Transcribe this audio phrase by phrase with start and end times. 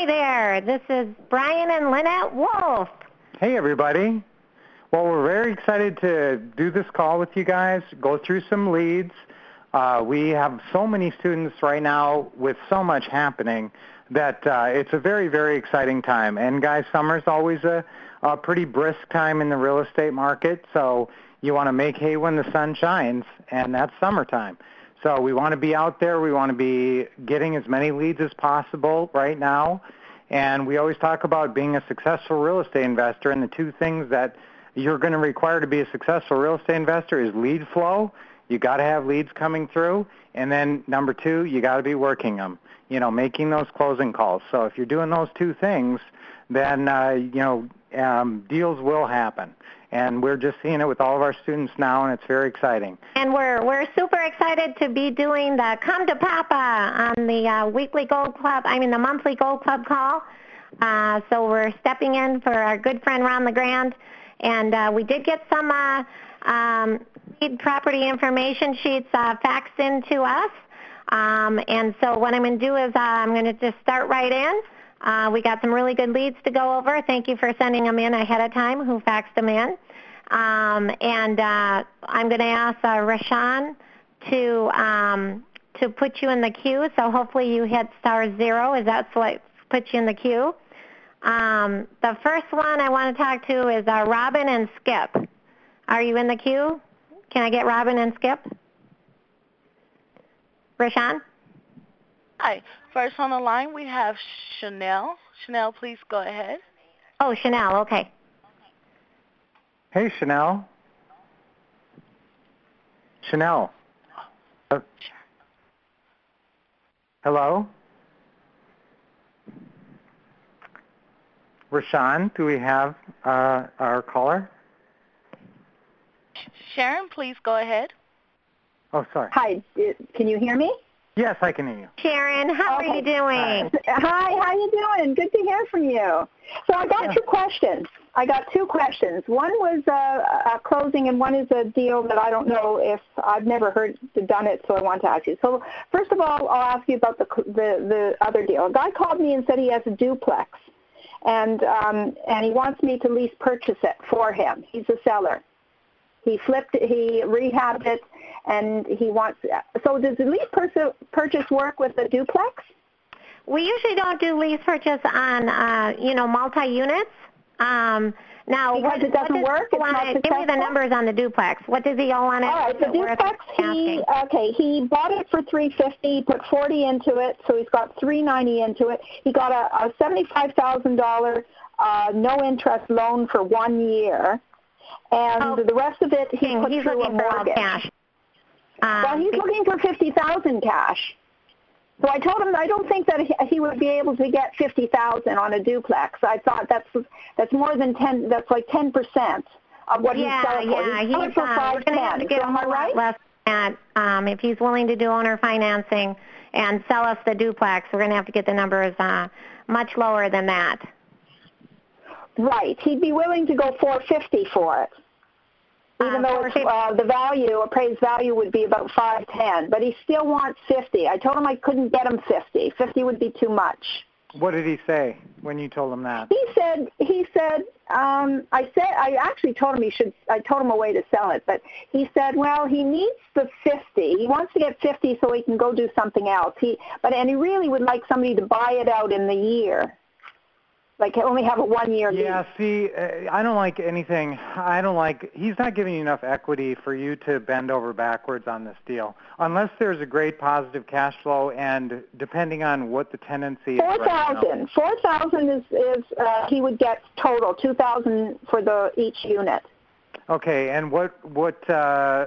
[0.00, 0.60] Hi there.
[0.62, 2.88] This is Brian and Lynette Wolf.
[3.38, 4.24] Hey, everybody.
[4.90, 9.12] Well, we're very excited to do this call with you guys, go through some leads.
[9.74, 13.70] Uh, we have so many students right now with so much happening
[14.10, 16.38] that uh, it's a very, very exciting time.
[16.38, 17.84] And guys, summer's always a,
[18.22, 21.10] a pretty brisk time in the real estate market, so
[21.42, 24.56] you want to make hay when the sun shines, and that's summertime.
[25.02, 26.20] So we want to be out there.
[26.20, 29.80] We want to be getting as many leads as possible right now.
[30.28, 33.30] And we always talk about being a successful real estate investor.
[33.30, 34.36] And the two things that
[34.74, 38.12] you're going to require to be a successful real estate investor is lead flow.
[38.48, 40.06] You got to have leads coming through.
[40.34, 42.58] And then number two, you got to be working them.
[42.88, 44.42] You know, making those closing calls.
[44.50, 46.00] So if you're doing those two things,
[46.50, 49.54] then uh, you know um, deals will happen
[49.92, 52.96] and we're just seeing it with all of our students now, and it's very exciting.
[53.16, 57.66] And we're we're super excited to be doing the Come to Papa on the uh,
[57.68, 58.62] weekly Gold Club.
[58.66, 60.22] I mean the monthly Gold Club call.
[60.80, 63.94] Uh, so we're stepping in for our good friend Ron LeGrand,
[64.40, 66.04] and uh, we did get some uh,
[66.42, 67.00] um,
[67.58, 70.50] property information sheets uh, faxed in to us.
[71.08, 74.08] Um, and so what I'm going to do is uh, I'm going to just start
[74.08, 74.60] right in.
[75.00, 77.02] Uh, we got some really good leads to go over.
[77.06, 79.76] Thank you for sending them in ahead of time who faxed them in.
[80.30, 83.74] Um, and uh, I'm going to ask uh, Rashawn
[84.30, 85.44] to um,
[85.80, 86.88] to put you in the queue.
[86.96, 88.74] So hopefully you hit star zero.
[88.74, 90.54] Is that what puts you in the queue?
[91.22, 95.28] Um, the first one I want to talk to is uh, Robin and Skip.
[95.88, 96.80] Are you in the queue?
[97.30, 98.40] Can I get Robin and Skip?
[100.78, 101.20] Rashawn?
[102.38, 102.62] Hi.
[102.92, 104.16] First on the line, we have
[104.58, 105.16] Chanel.
[105.46, 106.58] Chanel, please go ahead.
[107.20, 108.10] Oh, Chanel, okay.
[109.90, 110.66] Hey, Chanel.
[113.30, 113.72] Chanel.
[114.70, 114.80] Uh,
[117.22, 117.66] hello?
[121.70, 124.50] Rashawn, do we have uh, our caller?
[126.74, 127.90] Sharon, please go ahead.
[128.92, 129.28] Oh, sorry.
[129.32, 129.62] Hi,
[130.14, 130.74] can you hear me?
[131.20, 131.88] Yes, I can hear you.
[131.98, 132.88] Sharon, how okay.
[132.88, 133.70] are you doing?
[133.86, 135.14] Hi, how are you doing?
[135.14, 136.26] Good to hear from you.
[136.66, 137.12] So I got yeah.
[137.12, 137.86] two questions.
[138.14, 139.22] I got two questions.
[139.26, 143.00] One was a, a closing, and one is a deal that I don't know if
[143.22, 145.36] I've never heard done it, so I want to ask you.
[145.42, 148.64] So first of all, I'll ask you about the the, the other deal.
[148.66, 150.58] A guy called me and said he has a duplex,
[151.26, 154.64] and um, and he wants me to lease purchase it for him.
[154.72, 155.42] He's a seller.
[156.24, 158.00] He flipped, it he rehabbed it,
[158.46, 159.38] and he wants.
[159.84, 160.42] So does the lease
[161.12, 162.64] purchase work with the duplex?
[163.46, 167.10] We usually don't do lease purchase on, uh, you know, multi-units.
[167.58, 168.14] Um,
[168.46, 169.68] now, because what, it doesn't what work.
[169.72, 171.62] It's not give me the numbers on the duplex.
[171.66, 172.46] What does he owe on it?
[172.46, 173.38] All right, the duplex.
[173.56, 174.50] He okay.
[174.52, 176.22] He bought it for three fifty.
[176.22, 179.00] Put forty into it, so he's got three ninety into it.
[179.24, 181.44] He got a, a seventy five thousand dollar
[181.80, 184.40] uh, no interest loan for one year,
[185.12, 187.54] and oh, the rest of it he put he's through looking a mortgage.
[187.54, 187.90] For cash.
[188.82, 191.16] Um, well, he's looking for fifty thousand cash.
[192.00, 194.86] So I told him I don't think that he would be able to get fifty
[194.86, 196.18] thousand on a duplex.
[196.22, 196.88] I thought that's
[197.36, 198.28] that's more than ten.
[198.28, 199.44] That's like ten percent
[199.88, 200.82] of what yeah, he's selling for.
[200.82, 202.96] Yeah, he's selling for five we're going to have to get so a whole right?
[202.96, 204.00] less than that.
[204.00, 206.16] Um, if he's willing to do owner financing
[206.54, 209.28] and sell us the duplex, we're going to have to get the numbers uh,
[209.68, 210.78] much lower than that.
[212.40, 212.78] Right.
[212.80, 214.90] He'd be willing to go four fifty for it
[216.02, 220.26] even though it's, uh, the value, appraised value would be about 510, but he still
[220.26, 221.06] wants 50.
[221.06, 222.72] I told him I couldn't get him 50.
[222.76, 223.84] 50 would be too much.
[224.34, 226.28] What did he say when you told him that?
[226.30, 230.60] He said he said um I said I actually told him he should I told
[230.60, 233.80] him a way to sell it, but he said, well, he needs the 50.
[233.96, 236.54] He wants to get 50 so he can go do something else.
[236.60, 239.98] He but and he really would like somebody to buy it out in the year
[241.00, 242.22] like only have a one year lease.
[242.22, 244.38] Yeah, see, uh, I don't like anything.
[244.54, 245.30] I don't like.
[245.34, 249.16] He's not giving you enough equity for you to bend over backwards on this deal,
[249.38, 253.78] unless there's a great positive cash flow and depending on what the tenancy.
[253.78, 254.60] Four thousand.
[254.60, 259.24] Right Four thousand is is uh, he would get total two thousand for the each
[259.24, 259.62] unit.
[260.28, 262.26] Okay, and what what uh,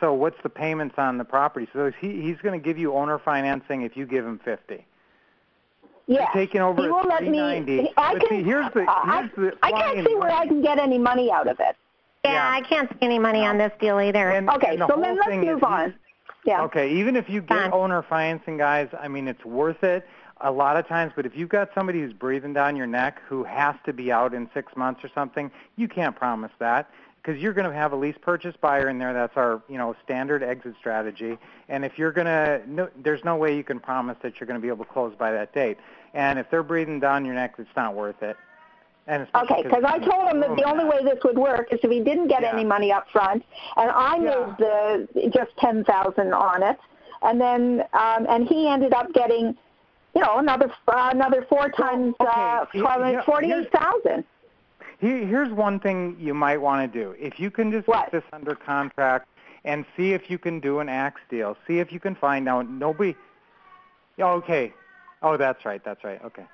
[0.00, 1.68] so what's the payments on the property?
[1.72, 4.86] So he he's going to give you owner financing if you give him fifty.
[6.06, 6.30] Yes.
[6.34, 7.40] taking over he will let me.
[7.96, 10.60] I but can, see, here's the, here's I, the I can't see where I can
[10.60, 11.76] get any money out of it.
[12.24, 12.50] Yeah, yeah.
[12.50, 13.46] I can't see any money no.
[13.46, 14.30] on this deal either.
[14.30, 15.94] And, okay, and the so then let's move on.
[16.44, 16.62] Yeah.
[16.62, 17.72] Okay, even if you get Fine.
[17.72, 20.06] owner financing, guys, I mean, it's worth it
[20.40, 21.12] a lot of times.
[21.14, 24.34] But if you've got somebody who's breathing down your neck who has to be out
[24.34, 26.90] in six months or something, you can't promise that.
[27.22, 29.12] Because you're going to have a lease purchase buyer in there.
[29.12, 31.38] That's our, you know, standard exit strategy.
[31.68, 34.58] And if you're going to, no, there's no way you can promise that you're going
[34.58, 35.78] to be able to close by that date.
[36.14, 38.36] And if they're breathing down your neck, it's not worth it.
[39.06, 41.90] And okay, because I told him that the only way this would work is if
[41.90, 42.52] he didn't get yeah.
[42.52, 43.44] any money up front,
[43.76, 44.22] and I yeah.
[44.22, 46.78] made the just ten thousand on it,
[47.22, 49.56] and then um, and he ended up getting,
[50.14, 52.30] you know, another uh, another four times okay.
[52.30, 54.24] uh, forty-eight thousand.
[55.02, 57.16] Here's one thing you might want to do.
[57.18, 58.12] If you can just what?
[58.12, 59.28] get this under contract
[59.64, 61.56] and see if you can do an axe deal.
[61.66, 63.16] See if you can find out nobody.
[64.16, 64.72] Okay.
[65.20, 65.82] Oh, that's right.
[65.84, 66.22] That's right.
[66.24, 66.44] Okay.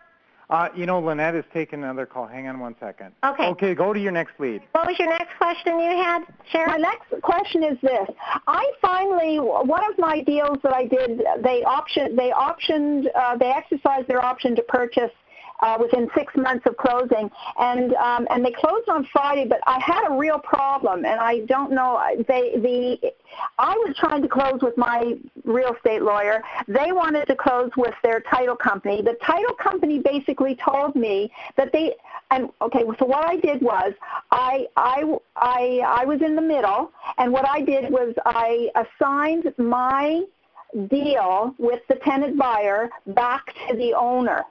[0.49, 2.27] Uh, you know, Lynette is taking another call.
[2.27, 3.13] Hang on one second.
[3.23, 3.49] Okay.
[3.49, 4.63] Okay, go to your next lead.
[4.73, 6.71] What was your next question you had, Sharon?
[6.71, 8.09] My next question is this.
[8.47, 13.51] I finally, one of my deals that I did, they option, they optioned, uh, they
[13.51, 15.11] exercised their option to purchase
[15.61, 19.47] uh, within six months of closing, and um, and they closed on Friday.
[19.49, 22.01] But I had a real problem, and I don't know.
[22.29, 23.13] They the
[23.59, 25.15] I was trying to close with my
[25.45, 26.43] real estate lawyer.
[26.67, 29.03] They wanted to close with their title company.
[29.03, 31.95] The title company basically told me that they
[32.31, 32.85] and okay.
[32.99, 33.93] So what I did was
[34.31, 35.03] I I
[35.37, 40.23] I I was in the middle, and what I did was I assigned my
[40.91, 44.45] deal with the tenant buyer back to the owner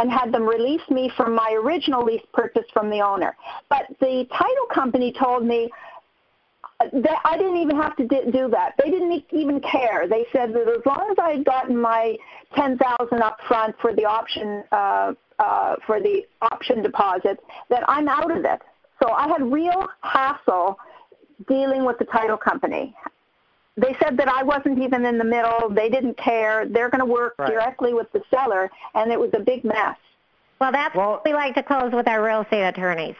[0.00, 3.36] and had them release me from my original lease purchase from the owner.
[3.68, 5.68] But the title company told me
[6.80, 8.72] that I didn't even have to do that.
[8.82, 10.08] They didn't even care.
[10.08, 12.16] They said that as long as I had gotten my
[12.56, 17.38] ten thousand up front for the option uh, uh, for the option deposit,
[17.68, 18.62] that I'm out of it.
[19.02, 20.78] So I had real hassle
[21.46, 22.94] dealing with the title company
[23.80, 25.68] they said that I wasn't even in the middle.
[25.70, 26.66] They didn't care.
[26.66, 27.50] They're going to work right.
[27.50, 29.96] directly with the seller, and it was a big mess.
[30.60, 33.16] Well, that's well, what we like to close with our real estate attorneys.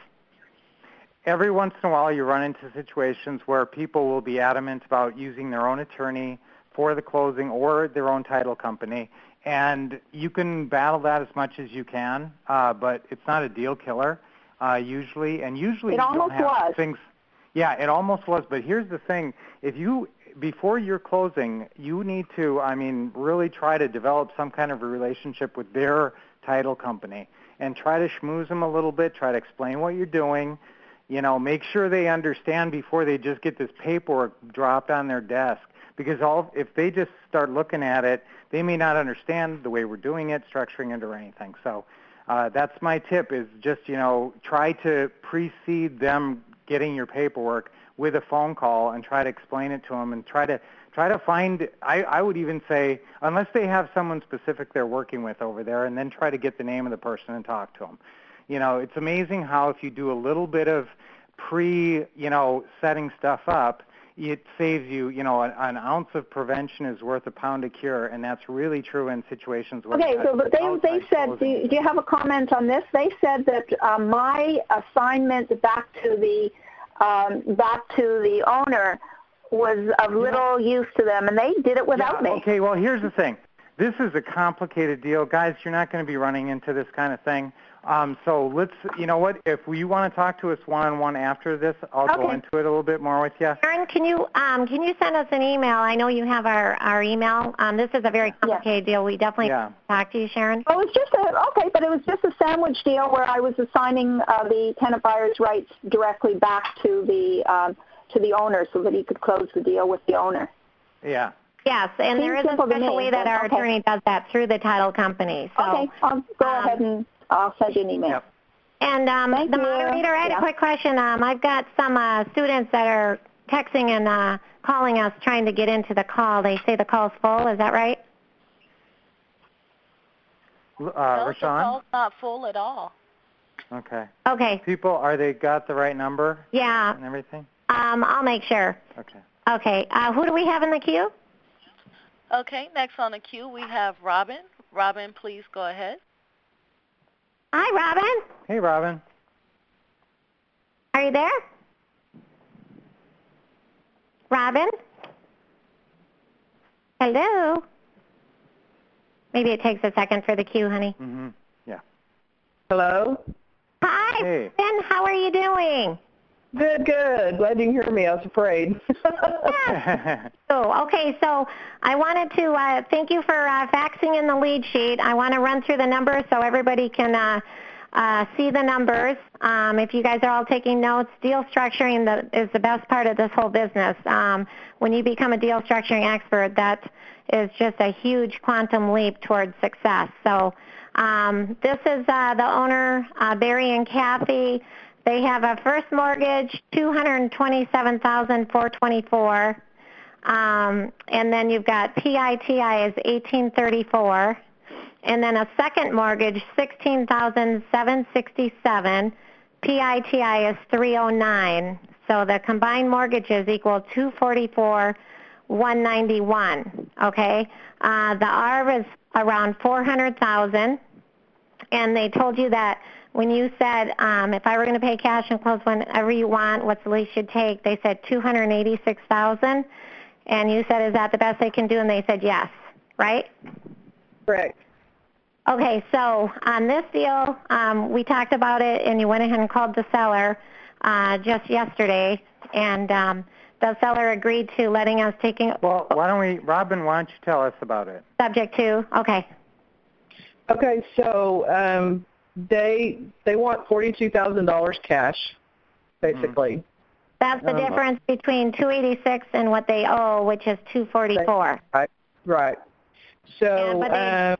[1.25, 5.17] Every once in a while, you run into situations where people will be adamant about
[5.17, 6.39] using their own attorney
[6.73, 9.09] for the closing or their own title company,
[9.45, 13.49] and you can battle that as much as you can, uh, but it's not a
[13.49, 14.19] deal killer
[14.61, 15.43] uh, usually.
[15.43, 16.73] And usually, it you almost don't have was.
[16.75, 16.97] things.
[17.53, 18.43] Yeah, it almost was.
[18.49, 20.07] But here's the thing: if you
[20.39, 24.81] before you're closing, you need to, I mean, really try to develop some kind of
[24.81, 26.13] a relationship with their
[26.45, 27.27] title company
[27.59, 30.57] and try to schmooze them a little bit, try to explain what you're doing,
[31.07, 35.21] you know, make sure they understand before they just get this paperwork dropped on their
[35.21, 35.61] desk
[35.95, 39.85] because all if they just start looking at it, they may not understand the way
[39.85, 41.53] we're doing it, structuring it or anything.
[41.63, 41.85] So,
[42.27, 47.71] uh, that's my tip is just, you know, try to precede them getting your paperwork
[48.01, 50.59] with a phone call and try to explain it to them and try to
[50.91, 55.21] try to find I, I would even say unless they have someone specific they're working
[55.21, 57.77] with over there and then try to get the name of the person and talk
[57.77, 57.99] to them
[58.47, 60.87] you know it's amazing how if you do a little bit of
[61.37, 63.83] pre you know setting stuff up
[64.17, 67.71] it saves you you know an, an ounce of prevention is worth a pound of
[67.71, 71.45] cure and that's really true in situations where okay so but they they said do
[71.45, 72.83] you, do you have a comment on this?
[72.93, 76.51] They said that um, my assignment back to the
[77.01, 78.99] um, back to the owner
[79.51, 80.79] was of little yeah.
[80.79, 82.37] use to them, and they did it without yeah, me.
[82.37, 83.37] Okay, well, here's the thing.
[83.77, 85.25] This is a complicated deal.
[85.25, 87.51] Guys, you're not going to be running into this kind of thing.
[87.83, 91.57] Um, so let's, you know what, if you want to talk to us one-on-one after
[91.57, 92.15] this, I'll okay.
[92.15, 93.53] go into it a little bit more with you.
[93.63, 95.77] Aaron, can you, um, can you send us an email?
[95.77, 97.55] I know you have our, our email.
[97.57, 99.03] Um, this is a very complicated deal.
[99.03, 99.71] We definitely yeah.
[99.87, 100.63] talk to you, Sharon.
[100.67, 103.39] Oh, it was just a, okay, but it was just a sandwich deal where I
[103.39, 107.75] was assigning uh, the tenant buyer's rights directly back to the, um,
[108.09, 110.51] to the owner so that he could close the deal with the owner.
[111.03, 111.31] Yeah.
[111.65, 113.55] Yes, and Seems there is a special way that our okay.
[113.55, 115.51] attorney does that through the title company.
[115.55, 118.09] So, okay, I'll go um, ahead and I'll send you an email.
[118.09, 118.25] Yep.
[118.81, 119.63] And um, Thank the you.
[119.63, 120.37] moderator, I had Yeah.
[120.37, 120.97] a quick question.
[120.97, 123.19] Um, I've got some uh, students that are
[123.49, 126.41] texting and uh, calling us trying to get into the call.
[126.43, 127.47] They say the call's full.
[127.47, 127.99] Is that right?
[130.79, 131.61] Uh, no, the Rashawn?
[131.63, 132.91] call's not full at all.
[133.71, 134.05] Okay.
[134.27, 134.61] Okay.
[134.65, 136.95] People, are they got the right number Yeah.
[136.95, 137.45] and everything?
[137.69, 138.77] Um, I'll make sure.
[138.97, 139.19] Okay.
[139.47, 139.87] Okay.
[139.91, 141.11] Uh, who do we have in the queue?
[142.33, 144.39] Okay, next on the queue we have Robin.
[144.71, 145.97] Robin, please go ahead.
[147.53, 148.23] Hi, Robin.
[148.47, 149.01] Hey, Robin.
[150.93, 151.29] Are you there?
[154.29, 154.69] Robin?
[156.99, 157.63] Hello?
[159.33, 160.95] Maybe it takes a second for the queue, honey.
[161.01, 161.29] Mm-hmm.
[161.65, 161.79] Yeah.
[162.69, 163.21] Hello?
[163.83, 164.51] Hi, Hey.
[164.57, 164.79] Ben.
[164.87, 165.97] How are you doing?
[166.57, 167.37] Good, good.
[167.37, 168.07] Glad you can hear me.
[168.07, 168.79] I was afraid.
[170.53, 171.17] Oh, okay.
[171.23, 171.47] So
[171.81, 174.99] I wanted to uh, thank you for uh, faxing in the lead sheet.
[174.99, 177.39] I want to run through the numbers so everybody can uh,
[177.93, 179.15] uh, see the numbers.
[179.39, 183.07] Um, if you guys are all taking notes, deal structuring the, is the best part
[183.07, 183.95] of this whole business.
[184.05, 184.45] Um,
[184.79, 186.91] when you become a deal structuring expert, that
[187.31, 190.09] is just a huge quantum leap towards success.
[190.25, 190.53] So
[190.95, 194.61] um, this is uh, the owner, uh, Barry and Kathy.
[195.05, 199.61] They have a first mortgage, two hundred twenty-seven thousand four twenty-four,
[200.23, 204.37] um, and then you've got PITI is eighteen thirty-four,
[205.03, 209.11] and then a second mortgage, sixteen thousand seven sixty-seven.
[209.63, 211.79] PITI is three oh nine.
[212.07, 214.95] So the combined mortgages equal two forty-four,
[215.47, 216.89] one ninety-one.
[217.03, 217.47] Okay,
[217.81, 220.79] uh, the ARV is around four hundred thousand,
[221.71, 222.79] and they told you that
[223.13, 226.27] when you said um, if I were going to pay cash and close whenever you
[226.27, 227.63] want, what's the least you'd take?
[227.63, 229.65] They said two hundred eighty-six thousand,
[230.27, 231.79] and you said, is that the best they can do?
[231.79, 232.49] And they said yes,
[232.97, 233.25] right?
[234.25, 234.57] Correct.
[235.49, 239.49] Okay, so on this deal, um, we talked about it, and you went ahead and
[239.49, 240.37] called the seller
[240.81, 242.21] uh, just yesterday,
[242.53, 243.25] and um,
[243.59, 247.09] the seller agreed to letting us take it Well, why don't we, Robin, why don't
[247.09, 248.03] you tell us about it?
[248.21, 248.85] subject to.
[248.97, 249.27] Okay,
[250.49, 252.05] Okay, so um,
[252.49, 255.17] they they want forty-two thousand dollars cash,
[256.01, 256.63] basically.
[257.19, 261.59] that's the Um, difference between 286 and what they owe, which is 244.
[261.73, 261.89] Right.
[262.25, 262.57] Right.
[263.39, 263.45] So
[263.79, 264.37] Yeah, they- um,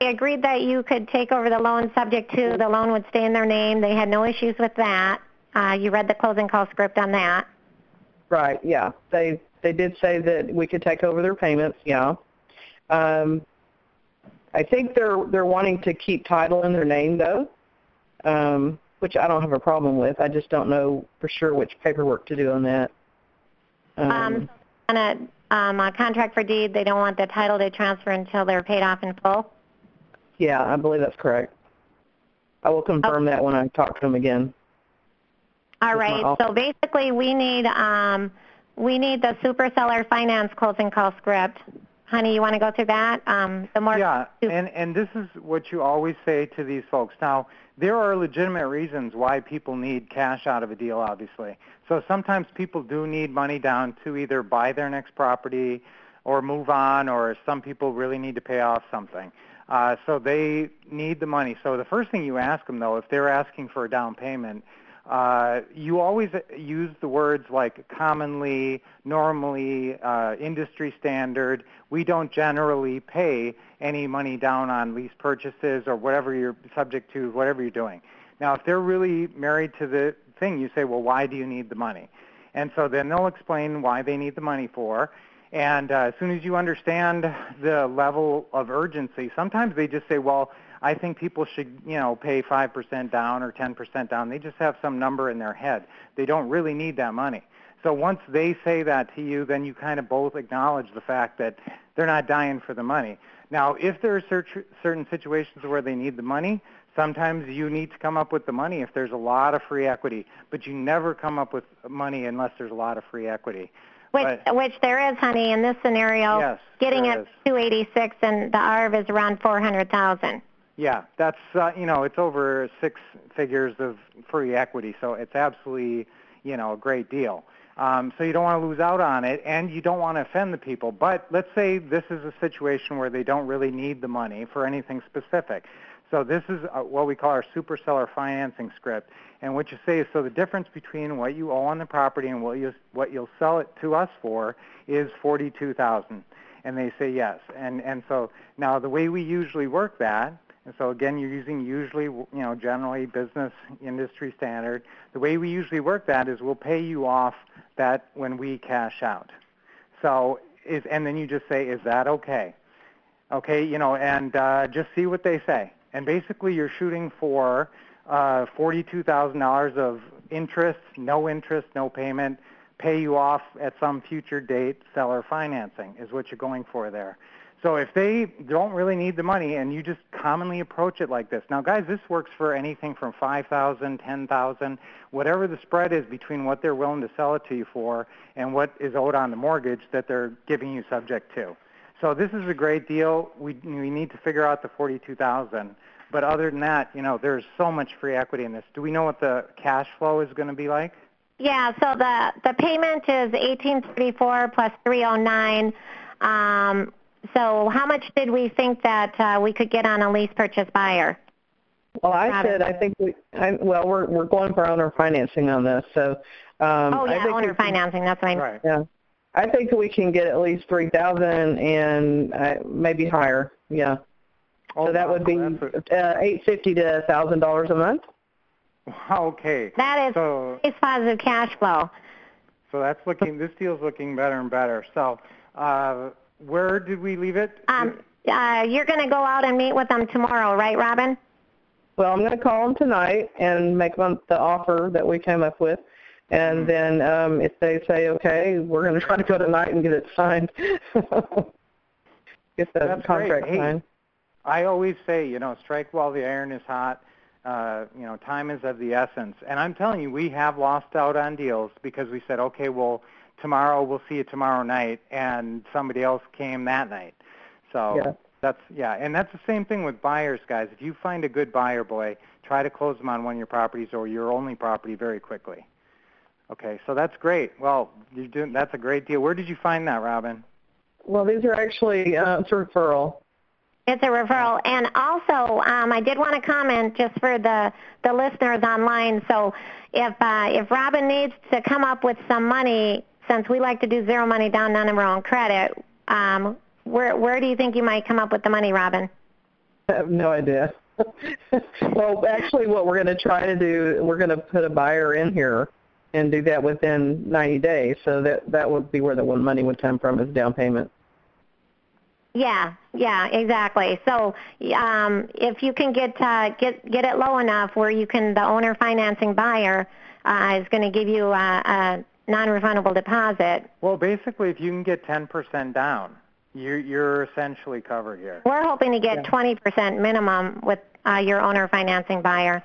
[0.00, 3.24] They agreed that you could take over the loan subject to the loan would stay
[3.24, 3.80] in their name.
[3.80, 5.20] They had no issues with that.
[5.54, 7.46] Uh, you read the closing call script on that.
[8.30, 11.78] right, yeah, they they did say that we could take over their payments.
[11.84, 12.16] Yeah.
[12.90, 13.42] Um,
[14.54, 17.48] I think they're they're wanting to keep title in their name though,
[18.24, 20.20] um, which I don't have a problem with.
[20.20, 22.90] I just don't know for sure which paperwork to do on that.
[23.96, 24.48] Um, Um,
[24.88, 28.44] on a, um, a contract for deed, they don't want the title to transfer until
[28.44, 29.50] they're paid off in full.
[30.38, 31.54] yeah, I believe that's correct.
[32.62, 34.54] I will confirm that when I talk to them again.
[35.82, 36.24] All right.
[36.40, 38.30] So basically, we need um,
[38.76, 41.58] we need the super seller finance closing call script.
[42.06, 43.22] Honey, you want to go through that?
[43.26, 47.14] Um, the more Yeah, and and this is what you always say to these folks.
[47.20, 47.46] Now,
[47.78, 51.56] there are legitimate reasons why people need cash out of a deal, obviously.
[51.88, 55.82] So sometimes people do need money down to either buy their next property
[56.24, 59.32] or move on, or some people really need to pay off something.
[59.68, 61.56] Uh, so they need the money.
[61.62, 64.64] So the first thing you ask them, though, if they're asking for a down payment,
[65.08, 71.62] uh, you always use the words like commonly, normally, uh, industry standard.
[71.90, 77.30] We don't generally pay any money down on lease purchases or whatever you're subject to,
[77.32, 78.00] whatever you're doing.
[78.40, 81.68] Now, if they're really married to the thing, you say, well, why do you need
[81.68, 82.08] the money?
[82.54, 85.10] And so then they'll explain why they need the money for.
[85.52, 90.18] And uh, as soon as you understand the level of urgency, sometimes they just say,
[90.18, 90.50] well,
[90.84, 94.28] I think people should, you know, pay 5% down or 10% down.
[94.28, 95.84] They just have some number in their head.
[96.14, 97.42] They don't really need that money.
[97.82, 101.38] So once they say that to you, then you kind of both acknowledge the fact
[101.38, 101.58] that
[101.96, 103.18] they're not dying for the money.
[103.50, 106.60] Now, if there are cer- certain situations where they need the money,
[106.94, 109.86] sometimes you need to come up with the money if there's a lot of free
[109.86, 113.70] equity, but you never come up with money unless there's a lot of free equity.
[114.10, 116.38] which but- which there is, honey, in this scenario.
[116.38, 117.26] Yes, getting is.
[117.44, 120.42] to 286 and the ARV is around 400,000.
[120.76, 123.00] Yeah, that's uh, you know it's over six
[123.36, 123.96] figures of
[124.28, 126.06] free equity, so it's absolutely
[126.42, 127.44] you know a great deal.
[127.76, 130.22] Um, so you don't want to lose out on it, and you don't want to
[130.22, 130.92] offend the people.
[130.92, 134.66] But let's say this is a situation where they don't really need the money for
[134.66, 135.64] anything specific.
[136.10, 139.10] So this is uh, what we call our super seller financing script.
[139.42, 142.28] And what you say is, so the difference between what you owe on the property
[142.28, 144.56] and what you what you'll sell it to us for
[144.88, 146.24] is forty-two thousand.
[146.64, 147.38] And they say yes.
[147.56, 151.60] And and so now the way we usually work that and so again, you're using
[151.60, 153.52] usually, you know, generally business
[153.84, 154.82] industry standard.
[155.12, 157.34] The way we usually work that is we'll pay you off
[157.76, 159.30] that when we cash out.
[160.00, 162.54] So is, and then you just say, is that okay?
[163.30, 165.72] Okay, you know, and uh, just see what they say.
[165.92, 167.68] And basically, you're shooting for
[168.08, 172.38] uh, $42,000 of interest, no interest, no payment,
[172.78, 177.16] pay you off at some future date, seller financing is what you're going for there.
[177.64, 181.30] So if they don't really need the money and you just commonly approach it like
[181.30, 181.42] this.
[181.48, 184.78] Now guys, this works for anything from 5,000, 10,000,
[185.12, 188.06] whatever the spread is between what they're willing to sell it to you for
[188.36, 191.56] and what is owed on the mortgage that they're giving you subject to.
[192.02, 193.30] So this is a great deal.
[193.38, 195.74] We we need to figure out the 42,000.
[196.12, 198.64] But other than that, you know, there's so much free equity in this.
[198.74, 200.92] Do we know what the cash flow is going to be like?
[201.38, 205.72] Yeah, so the the payment is 1834 plus 309.
[206.20, 206.92] Um,
[207.32, 210.68] so how much did we think that uh, we could get on a lease purchase
[210.74, 211.18] buyer?
[212.02, 213.14] Well, I Got said I think we.
[213.32, 216.16] I, well, we're we're going for owner financing on this, so.
[216.60, 218.60] Um, Oh, I yeah, think owner we financing, that's what I Right.
[218.64, 218.82] Yeah,
[219.34, 223.52] I think we can get at least three thousand and uh, maybe higher.
[223.70, 223.98] Yeah.
[224.76, 227.74] Oh, so that wow, would be that's uh, eight fifty to a thousand dollars a
[227.74, 228.02] month.
[229.10, 229.72] okay.
[229.76, 231.90] That is So nice positive cash flow.
[232.72, 233.38] so that's looking.
[233.38, 234.84] This deal's looking better and better.
[234.94, 235.18] So
[235.54, 237.64] uh, where did we leave it?
[237.68, 237.98] Um,
[238.28, 241.16] uh, you're going to go out and meet with them tomorrow, right, Robin?
[241.96, 245.42] Well, I'm going to call them tonight and make them the offer that we came
[245.42, 245.78] up with,
[246.30, 246.66] and Mhm.
[246.66, 249.92] then um, if they say okay, we're going to try to go tonight and get
[249.92, 250.50] it signed.
[252.56, 253.06] get the That's great.
[253.06, 253.82] contract Hey.
[254.44, 257.02] I always say, you know, strike while the iron is hot.
[257.44, 259.36] Uh, you know, time is of the essence.
[259.46, 263.02] And I'm telling you, we have lost out on deals because we said, okay, well,
[263.40, 267.14] tomorrow we'll see you tomorrow night, and somebody else came that night.
[267.72, 268.12] So Yeah.
[268.40, 270.68] that's yeah, and that's the same thing with buyers, guys.
[270.72, 273.46] If you find a good buyer, boy, try to close them on one of your
[273.46, 275.66] properties or your only property very quickly.
[276.50, 277.52] Okay, so that's great.
[277.58, 279.20] Well, you're doing that's a great deal.
[279.20, 280.44] Where did you find that, Robin?
[281.04, 283.16] Well, these are actually uh, it's a referral.
[283.86, 284.60] It's a referral.
[284.64, 287.72] And also, um, I did want to comment just for the,
[288.02, 289.22] the listeners online.
[289.28, 289.52] So
[289.92, 293.86] if, uh, if Robin needs to come up with some money, since we like to
[293.86, 295.72] do zero money down, none of our own credit,
[296.08, 299.08] um, where, where do you think you might come up with the money, Robin?
[299.88, 300.72] I have no idea.
[301.94, 305.14] well, actually, what we're going to try to do, we're going to put a buyer
[305.14, 305.68] in here
[306.12, 307.96] and do that within 90 days.
[308.04, 310.90] So that that would be where the one money would come from is down payment.
[312.34, 314.00] Yeah, yeah, exactly.
[314.04, 314.34] So
[314.74, 318.44] um, if you can get uh, get get it low enough where you can, the
[318.44, 319.88] owner financing buyer
[320.24, 323.70] uh, is going to give you a, a non-refundable deposit.
[323.80, 326.16] Well, basically, if you can get 10% down,
[326.54, 328.40] you're you're essentially covered here.
[328.46, 329.30] We're hoping to get Yeah.
[329.30, 332.62] 20% minimum with uh, your owner financing buyer.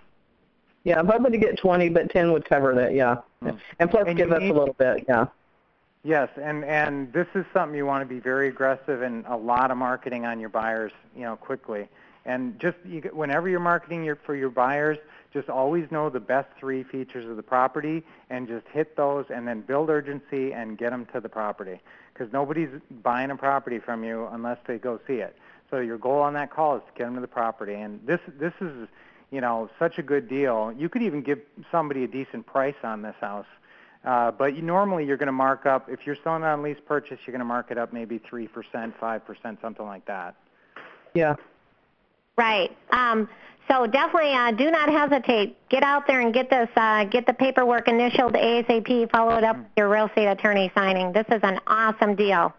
[0.84, 2.94] Yeah, I'm hoping to get 20, but 10 would cover that.
[2.94, 3.58] Yeah, Mm.
[3.80, 5.06] and plus And give us need- a little bit.
[5.10, 5.25] Yeah.
[6.04, 9.70] Yes, and and this is something you want to be very aggressive and a lot
[9.72, 11.89] of marketing on your buyers, you know, quickly.
[12.25, 14.98] And just you, whenever you're marketing your for your buyers,
[15.33, 19.47] just always know the best three features of the property and just hit those and
[19.47, 21.80] then build urgency and get them to the property
[22.13, 22.69] because nobody's
[23.04, 25.36] buying a property from you unless they go see it.
[25.69, 27.75] So your goal on that call is to get them to the property.
[27.75, 28.88] And this this is,
[29.32, 30.73] you know, such a good deal.
[30.75, 31.39] You could even give
[31.71, 33.45] somebody a decent price on this house.
[34.04, 37.19] Uh, but you, normally you're going to mark up, if you're selling on lease purchase,
[37.25, 40.36] you're going to mark it up maybe 3%, 5%, something like that.
[41.13, 41.36] Yeah.
[42.39, 42.71] Right.
[42.91, 43.28] Um,
[43.69, 45.58] so definitely uh, do not hesitate.
[45.67, 49.58] Get out there and get this, uh, get the paperwork initialed ASAP, follow it up
[49.58, 51.12] with your real estate attorney signing.
[51.12, 52.54] This is an awesome deal.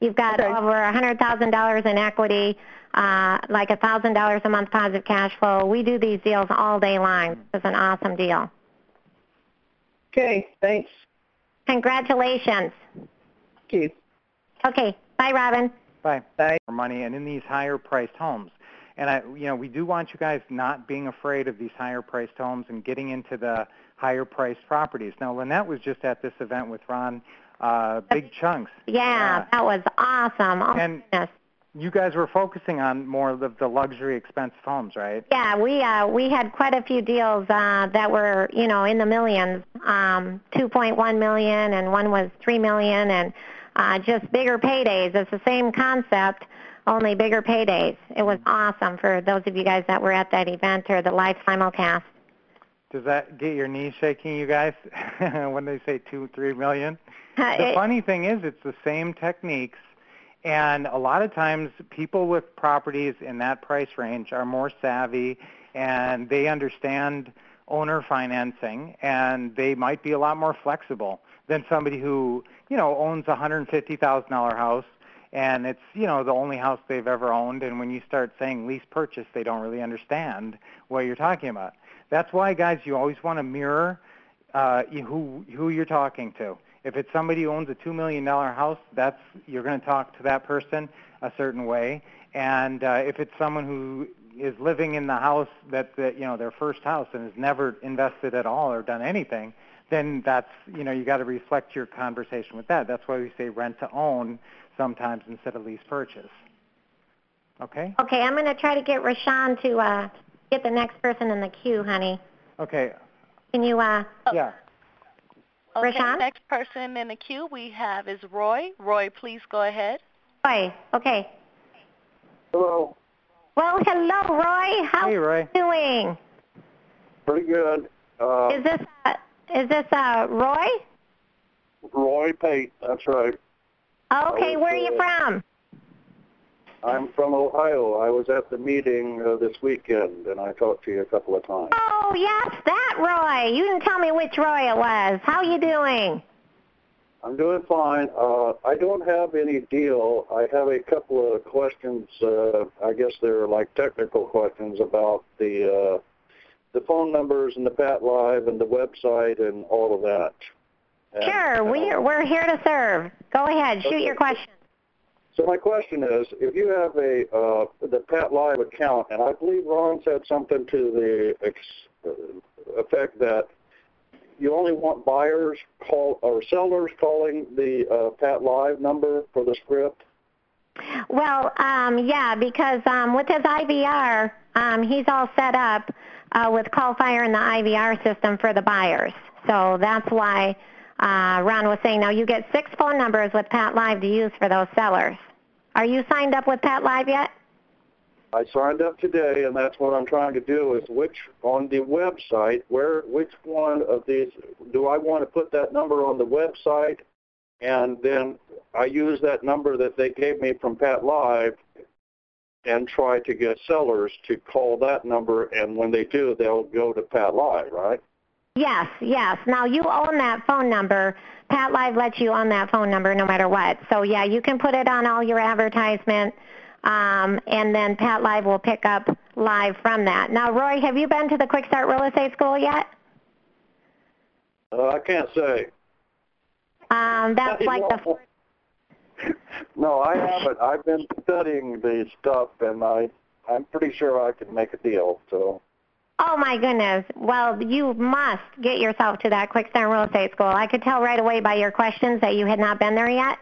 [0.00, 0.52] You've got Okay.
[0.52, 2.58] over $100,000 in equity,
[2.94, 5.64] uh, like $1,000 a month positive cash flow.
[5.64, 7.36] We do these deals all day long.
[7.52, 8.50] This is an awesome deal.
[10.12, 10.48] Okay.
[10.60, 10.90] Thanks.
[11.68, 12.72] Congratulations.
[12.96, 13.08] Thank
[13.70, 13.90] you.
[14.66, 14.96] Okay.
[15.16, 15.72] Bye, Robin.
[16.02, 16.22] Bye.
[16.36, 16.58] Bye.
[16.68, 18.50] More money and in these higher priced homes.
[18.96, 22.02] And I, you know, we do want you guys not being afraid of these higher
[22.02, 25.14] priced homes and getting into the higher priced properties.
[25.20, 27.22] Now, Lynette was just at this event with Ron,
[27.60, 28.70] uh, Big Chunks.
[28.86, 29.44] Yeah, Yeah.
[29.52, 30.62] that was awesome.
[30.62, 31.30] Oh, And- goodness.
[31.74, 35.24] You guys were focusing on more of the, the luxury expensive homes, right?
[35.32, 38.98] Yeah, we uh, we had quite a few deals uh, that were you know in
[38.98, 43.32] the millions, um, 2.1 million, and one was 3 million, and
[43.76, 45.14] uh, just bigger paydays.
[45.14, 46.44] It's the same concept,
[46.86, 47.96] only bigger paydays.
[48.16, 51.12] It was awesome for those of you guys that were at that event or the
[51.12, 52.02] live simulcast.
[52.90, 54.74] Does that get your knees shaking, you guys,
[55.18, 56.98] when they say two, three million?
[57.38, 59.78] Uh, The it- funny thing is, it's the same techniques,
[60.44, 65.38] and a lot of times people with properties in that price range are more savvy,
[65.74, 67.32] and they understand
[67.68, 72.96] owner financing, and they might be a lot more flexible than somebody who, you know,
[72.96, 74.86] owns a hundred and fifty thousand dollar house,
[75.30, 77.62] and it's, you know, the only house they've ever owned.
[77.62, 80.56] And when you start saying lease purchase, they don't really understand
[80.88, 81.74] what you're talking about.
[82.08, 84.00] That's why, guys, you always want to mirror
[84.54, 86.56] uh, who who you're talking to.
[86.82, 90.16] If it's somebody who owns a two million dollar house, that's you're going to talk
[90.16, 90.88] to that person
[91.20, 92.02] a certain way.
[92.32, 94.08] And uh, if it's someone who
[94.38, 97.76] is living in the house that, that you know their first house and has never
[97.82, 99.52] invested at all or done anything,
[99.92, 102.88] then that's you know you got to reflect your conversation with that.
[102.88, 104.38] That's why we say rent to own
[104.76, 106.30] sometimes instead of lease purchase.
[107.60, 107.94] Okay.
[108.00, 110.08] okay, I'm going to try to get Rashawn to uh,
[110.50, 112.18] get the next person in the queue, honey.
[112.58, 112.92] Okay.
[113.52, 113.78] Can you?
[113.78, 114.02] Uh,
[114.32, 114.52] Yeah.
[115.76, 116.18] Okay, Rashawn?
[116.18, 118.70] next person in the queue we have is Roy.
[118.78, 120.00] Roy, please go ahead.
[120.44, 121.30] Roy, okay.
[122.52, 122.96] Hello.
[123.56, 124.86] Well, hello, Roy.
[124.90, 125.28] How Hey, Roy.
[125.28, 126.18] are you doing?
[127.26, 127.88] Pretty good.
[128.18, 129.14] Uh, Is this uh,
[129.54, 130.66] is this uh, Roy?
[131.92, 133.34] Roy Pate, that's right.
[134.12, 135.44] Okay, was, where are you uh, from?
[136.84, 137.94] I'm from Ohio.
[137.94, 141.36] I was at the meeting uh, this weekend, and I talked to you a couple
[141.36, 141.70] of times.
[141.72, 143.54] Oh, yes, that Roy.
[143.56, 145.20] You didn't tell me which Roy it was.
[145.22, 146.22] How are you doing?
[147.24, 148.08] I'm doing fine.
[148.18, 150.26] Uh, I don't have any deal.
[150.34, 152.08] I have a couple of questions.
[152.20, 155.98] Uh, I guess they're like technical questions about the uh,
[156.72, 160.34] the phone numbers and the Pat Live and the website and all of that.
[161.12, 163.10] And, Sure, uh, we're we're here to serve.
[163.32, 164.04] Go ahead, shoot Okay.
[164.04, 164.48] your question.
[165.36, 169.32] So my question is, if you have a uh, the Pat Live account, and I
[169.32, 171.58] believe Ron said something to the ex-
[172.06, 172.10] uh,
[172.78, 173.48] effect that
[174.38, 179.54] you only want buyers call or sellers calling the uh, Pat Live number for the
[179.54, 180.02] script.
[181.08, 185.90] Well, um, yeah, because um, with his IVR, um, he's all set up
[186.32, 189.12] uh, with Call Fire and the IVR system for the buyers.
[189.46, 190.56] So that's why
[191.00, 194.32] uh, Ron was saying now you get six phone numbers with Pat Live to use
[194.38, 195.16] for those sellers.
[195.74, 197.30] Are you signed up with Pat Live yet?
[198.34, 200.74] I signed up today, and that's what I'm trying to do.
[200.74, 204.28] Is which on the website, where which one of these
[204.72, 207.00] do I want to put that number on the website,
[207.60, 208.38] and then
[208.74, 211.56] I use that number that they gave me from Pat Live,
[212.64, 216.92] and try to get sellers to call that number, and when they do, they'll go
[216.92, 218.00] to Pat Live, right?
[218.54, 219.38] Yes, yes.
[219.46, 221.16] Now you own that phone number.
[221.48, 223.78] Pat Live lets you own that phone number no matter what.
[223.90, 226.34] So yeah, you can put it on all your advertisement,
[226.84, 230.30] um, and then Pat Live will pick up live from that.
[230.30, 232.86] Now, Roy, have you been to the Quick Start Real Estate School yet?
[234.70, 235.66] Uh, I can't say.
[236.90, 238.16] Um, that's like the
[239.76, 240.58] no, I haven't.
[240.60, 243.10] I've been studying the stuff, and I
[243.48, 245.20] I'm pretty sure I can make a deal.
[245.30, 245.60] So.
[246.18, 247.04] Oh my goodness.
[247.16, 250.46] Well, you must get yourself to that Quick Start Real Estate School.
[250.46, 253.38] I could tell right away by your questions that you had not been there yet.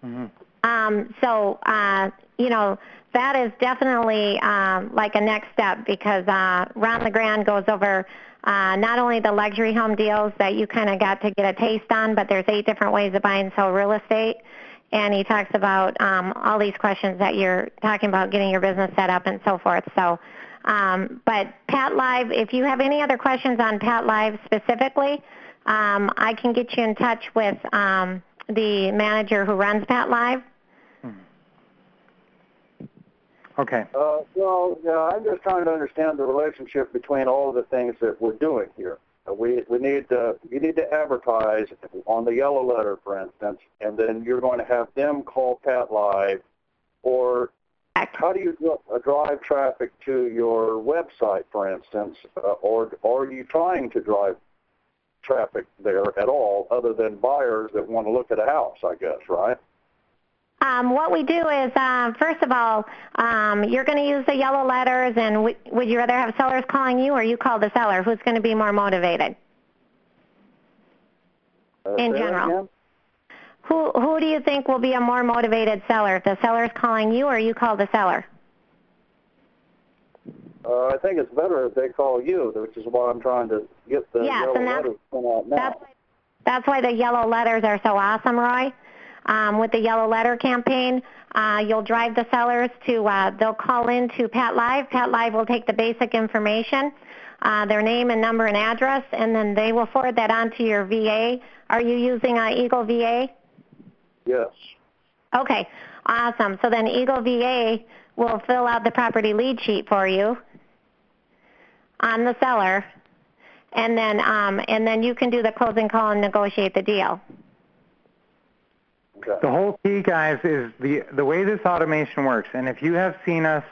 [0.00, 0.26] hmm
[0.64, 2.78] Um, so, uh, you know,
[3.12, 8.06] that is definitely um, like a next step because uh, Ron LeGrand goes over
[8.44, 11.58] uh, not only the luxury home deals that you kind of got to get a
[11.58, 14.36] taste on, but there's eight different ways to buy and sell real estate.
[14.92, 18.90] And he talks about um, all these questions that you're talking about getting your business
[18.96, 19.84] set up and so forth.
[19.94, 20.18] So,
[20.64, 25.22] um, but Pat Live, if you have any other questions on Pat Live specifically,
[25.66, 30.42] um, I can get you in touch with um, the manager who runs Pat Live.
[33.58, 33.84] Okay.
[33.94, 37.94] Uh, well, yeah, I'm just trying to understand the relationship between all of the things
[38.00, 38.98] that we're doing here.
[39.32, 41.66] We we need to you need to advertise
[42.06, 45.92] on the yellow letter, for instance, and then you're going to have them call Pat
[45.92, 46.42] Live,
[47.02, 47.50] or
[47.94, 48.56] how do you
[48.92, 54.00] uh, drive traffic to your website, for instance, uh, or or are you trying to
[54.00, 54.36] drive
[55.22, 58.78] traffic there at all, other than buyers that want to look at a house?
[58.84, 59.58] I guess, right?
[60.62, 64.34] Um, what we do is, uh, first of all, um, you're going to use the
[64.34, 67.70] yellow letters, and w- would you rather have sellers calling you or you call the
[67.72, 68.02] seller?
[68.02, 69.36] Who's going to be more motivated?
[71.86, 72.68] Uh, In general.
[73.62, 76.16] Who who do you think will be a more motivated seller?
[76.16, 78.26] If the seller's calling you or you call the seller?
[80.64, 83.66] Uh, I think it's better if they call you, which is why I'm trying to
[83.88, 85.56] get the Yes, yellow letters out now.
[85.56, 85.80] That's
[86.44, 88.72] that's why the yellow letters are so awesome, Roy.
[89.26, 91.02] Um, with the yellow letter campaign,
[91.34, 94.88] uh, you'll drive the sellers to uh, they'll call in to Pat Live.
[94.90, 96.92] Pat Live will take the basic information,
[97.42, 100.64] uh, their name and number and address, and then they will forward that on to
[100.64, 101.38] your VA.
[101.68, 103.28] Are you using uh, Eagle VA?
[104.26, 104.48] Yes.
[105.34, 105.68] Okay,
[106.06, 106.58] awesome.
[106.62, 107.78] So then Eagle VA
[108.16, 110.36] will fill out the property lead sheet for you
[112.00, 112.84] on the seller,
[113.72, 117.20] and then um, and then you can do the closing call and negotiate the deal.
[119.28, 119.38] Okay.
[119.42, 122.48] The whole key, guys, is the the way this automation works.
[122.54, 123.64] And if you have seen us,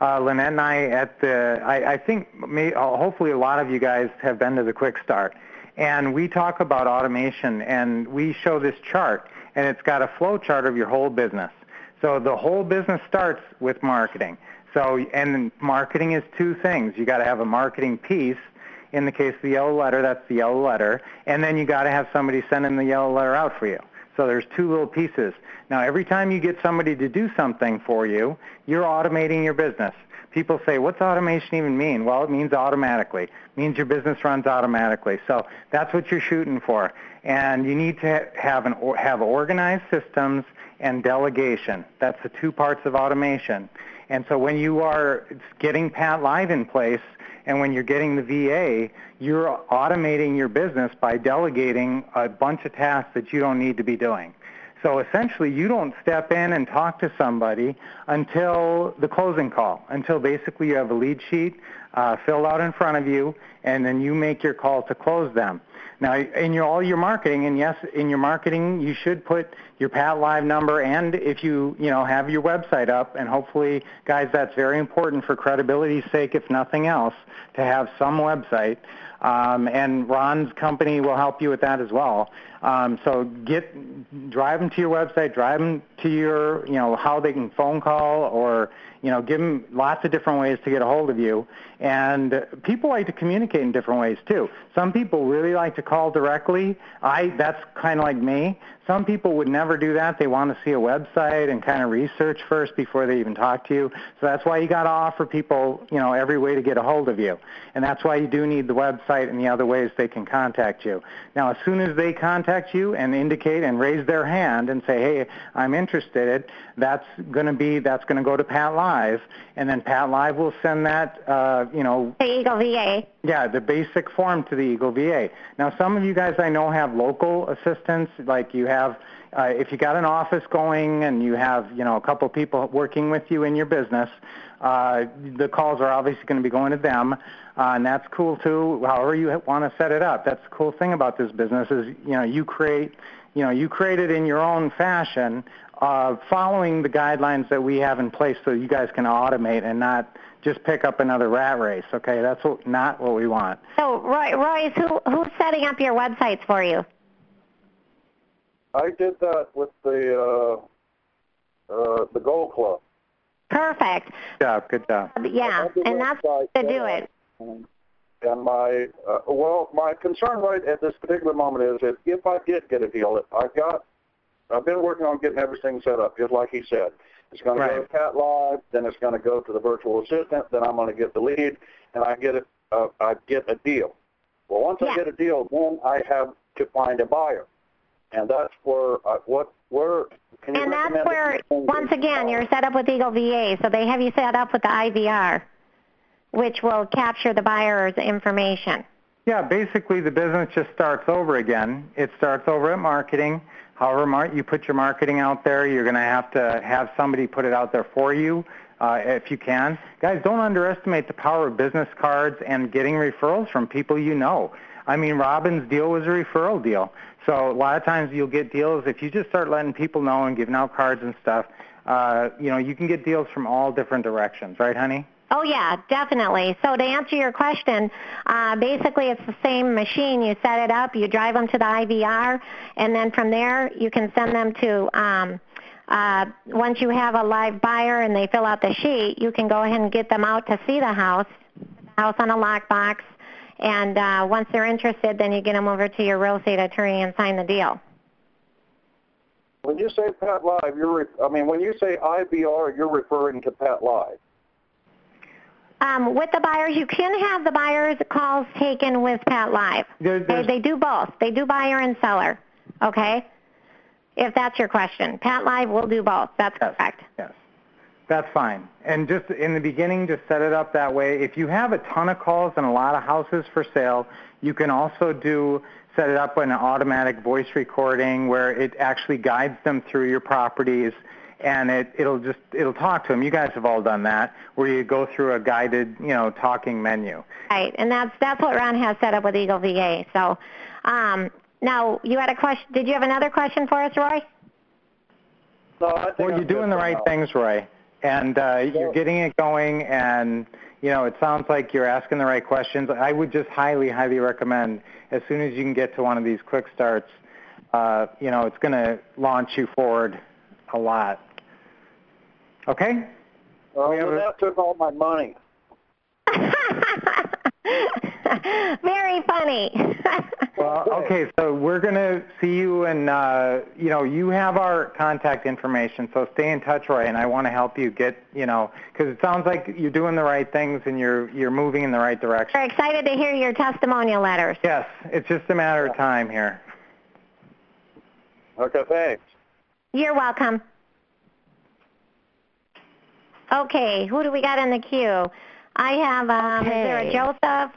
[0.00, 3.70] uh, Lynette and I, at the, I, I think may, uh, hopefully a lot of
[3.70, 5.34] you guys have been to the Quick Start,
[5.76, 10.38] and we talk about automation, and we show this chart, and it's got a flow
[10.38, 11.50] chart of your whole business.
[12.00, 14.38] So the whole business starts with marketing.
[14.74, 16.94] So and marketing is two things.
[16.96, 18.38] You got to have a marketing piece.
[18.92, 21.84] In the case of the yellow letter, that's the yellow letter, and then you got
[21.84, 23.78] to have somebody sending the yellow letter out for you.
[24.16, 25.32] So there's two little pieces.
[25.70, 29.94] Now every time you get somebody to do something for you, you're automating your business.
[30.32, 32.04] people say, what's automation even mean?
[32.04, 33.24] Well, it means automatically.
[33.24, 35.18] It means your business runs automatically.
[35.26, 36.92] So that's what you're shooting for.
[37.24, 40.44] And you need to have an have organized systems
[40.80, 41.84] and delegation.
[42.00, 43.68] That's the two parts of automation.
[44.08, 45.26] And so when you are
[45.58, 47.00] getting Pat Live in place
[47.46, 52.74] and when you're getting the VA, you're automating your business by delegating a bunch of
[52.74, 54.34] tasks that you don't need to be doing.
[54.82, 57.76] So essentially, you don't step in and talk to somebody
[58.08, 61.60] until the closing call, until basically you have a lead sheet
[61.94, 65.32] uh, filled out in front of you, and then you make your call to close
[65.34, 65.60] them.
[66.02, 69.88] Now, in your, all your marketing, and yes, in your marketing, you should put your
[69.88, 74.28] Pat Live number, and if you you know have your website up, and hopefully, guys,
[74.32, 77.14] that's very important for credibility's sake, if nothing else,
[77.54, 78.78] to have some website.
[79.20, 82.32] Um, and Ron's company will help you with that as well.
[82.62, 87.18] Um, so get drive them to your website, drive them to your you know how
[87.20, 88.70] they can phone call or
[89.02, 91.46] you know give them lots of different ways to get a hold of you.
[91.80, 94.48] And people like to communicate in different ways too.
[94.76, 96.76] Some people really like to call directly.
[97.02, 98.58] I that's kind of like me.
[98.86, 100.18] Some people would never do that.
[100.18, 103.66] They want to see a website and kind of research first before they even talk
[103.68, 103.92] to you.
[104.20, 106.82] So that's why you got to offer people, you know, every way to get a
[106.82, 107.38] hold of you.
[107.76, 110.84] And that's why you do need the website and the other ways they can contact
[110.84, 111.00] you.
[111.36, 115.00] Now, as soon as they contact you and indicate and raise their hand and say,
[115.00, 116.44] "Hey, I'm interested,"
[116.76, 119.20] that's going to be that's going to go to Pat Live,
[119.56, 123.06] and then Pat Live will send that, uh, you know, the Eagle VA.
[123.24, 125.30] Yeah, the basic form to the Eagle VA.
[125.58, 128.96] Now, some of you guys I know have local assistants, like you have.
[129.34, 132.68] Uh, if you got an office going and you have, you know, a couple people
[132.70, 134.10] working with you in your business,
[134.62, 137.16] uh, the calls are obviously going to be going to them, uh,
[137.56, 138.82] and that's cool too.
[138.86, 141.94] However you want to set it up, that's the cool thing about this business is,
[142.06, 142.94] you know, you create,
[143.34, 145.42] you know, you create it in your own fashion,
[145.80, 149.80] uh, following the guidelines that we have in place, so you guys can automate and
[149.80, 151.84] not just pick up another rat race.
[151.92, 153.58] Okay, that's what, not what we want.
[153.76, 156.84] So, Roy, Royce, who who's setting up your websites for you?
[158.74, 160.60] I did that with the
[161.68, 162.80] uh, uh, the Gold Club.
[163.52, 164.10] Perfect.
[164.38, 164.68] Good job.
[164.68, 165.10] Good job.
[165.30, 167.10] Yeah, and that's to do it.
[167.38, 172.38] And my uh, well, my concern right at this particular moment is that if I
[172.46, 173.84] did get a deal, I've got,
[174.50, 176.92] I've been working on getting everything set up, just like he said.
[177.32, 180.02] It's going to go to Pat Live, then it's going to go to the virtual
[180.02, 181.56] assistant, then I'm going to get the lead,
[181.94, 183.94] and I get a, uh, I get a deal.
[184.48, 184.88] Well, once Yeah.
[184.88, 187.46] I get a deal, then I have to find a buyer,
[188.12, 190.04] and that's where uh, what where
[190.42, 193.56] can you And that's recommend where, a once again, you're set up with Eagle VA,
[193.62, 195.42] so they have you set up with the IVR,
[196.32, 198.84] which will capture the buyer's information.
[199.26, 201.88] Yeah, basically the business just starts over again.
[201.96, 203.40] It starts over at marketing.
[203.74, 207.26] However, mar- you put your marketing out there, you're going to have to have somebody
[207.26, 208.44] put it out there for you
[208.80, 209.78] uh, if you can.
[210.00, 214.52] Guys, don't underestimate the power of business cards and getting referrals from people you know.
[214.86, 216.92] I mean, Robin's deal was a referral deal.
[217.26, 220.24] So a lot of times you'll get deals if you just start letting people know
[220.24, 221.46] and giving out cards and stuff.
[221.86, 225.06] Uh, you know, you can get deals from all different directions, right, honey?
[225.34, 226.56] Oh yeah, definitely.
[226.62, 227.90] So to answer your question,
[228.26, 230.20] uh, basically it's the same machine.
[230.20, 232.38] You set it up, you drive them to the IVR,
[232.76, 234.98] and then from there you can send them to.
[234.98, 235.40] Um,
[235.88, 239.48] uh, once you have a live buyer and they fill out the sheet, you can
[239.48, 242.98] go ahead and get them out to see the house, the house on a lockbox,
[243.62, 247.02] and uh, once they're interested, then you get them over to your real estate attorney
[247.02, 247.80] and sign the deal.
[249.62, 253.40] When you say Pat Live, you're re- I mean when you say IVR, you're referring
[253.42, 254.18] to Pat Live.
[255.80, 259.86] Um, with the buyers, you can have the buyers' calls taken with Pat Live.
[260.00, 261.12] There- They, they do both.
[261.20, 262.38] They do buyer and seller.
[262.82, 263.26] Okay?
[264.16, 265.18] If that's your question.
[265.18, 266.30] Pat Live will do both.
[266.38, 266.74] That's Yes.
[266.76, 267.02] correct.
[267.18, 267.32] Yes.
[268.08, 268.68] That's fine.
[268.84, 271.22] And just in the beginning, just set it up that way.
[271.22, 274.06] If you have a ton of calls and a lot of houses for sale,
[274.40, 275.62] you can also do
[275.96, 280.20] set it up in an automatic voice recording where it actually guides them through your
[280.20, 280.92] properties
[281.40, 283.22] and it, it'll just it'll talk to them.
[283.22, 286.80] You guys have all done that, where you go through a guided, you know, talking
[286.82, 287.22] menu.
[287.50, 287.74] Right.
[287.78, 290.04] And that's that's what Ron has set up with Eagle VA.
[290.12, 290.38] So
[290.84, 292.64] um, now you had a question.
[292.72, 294.22] Did you have another question for us, Roy?
[295.80, 297.02] No, I think Well, I'm you're doing good the right now.
[297.04, 297.66] things, Roy,
[298.02, 300.46] and uh, you're getting it going, and
[300.80, 302.90] you know it sounds like you're asking the right questions.
[302.90, 306.24] I would just highly, highly recommend as soon as you can get to one of
[306.24, 307.10] these quick starts,
[307.72, 310.18] uh, you know it's going to launch you forward
[310.72, 311.20] a lot.
[312.68, 313.08] Okay?
[313.76, 315.34] Uh, We have well, a- that took all my money.
[318.82, 319.70] Very funny.
[320.56, 324.86] Well, okay, so we're going to see you, and uh, you know, you have our
[324.96, 328.44] contact information, so stay in touch, Roy, and I want to help you get, you
[328.44, 331.90] know, because it sounds like you're doing the right things and you're you're moving in
[331.90, 332.60] the right direction.
[332.60, 334.58] We're excited to hear your testimonial letters.
[334.62, 336.60] Yes, it's just a matter of time here.
[338.58, 339.22] Okay, thanks.
[339.94, 340.60] You're welcome.
[343.50, 345.30] Okay, who do we got in the queue?
[345.76, 347.72] I have, um, is there a Joseph,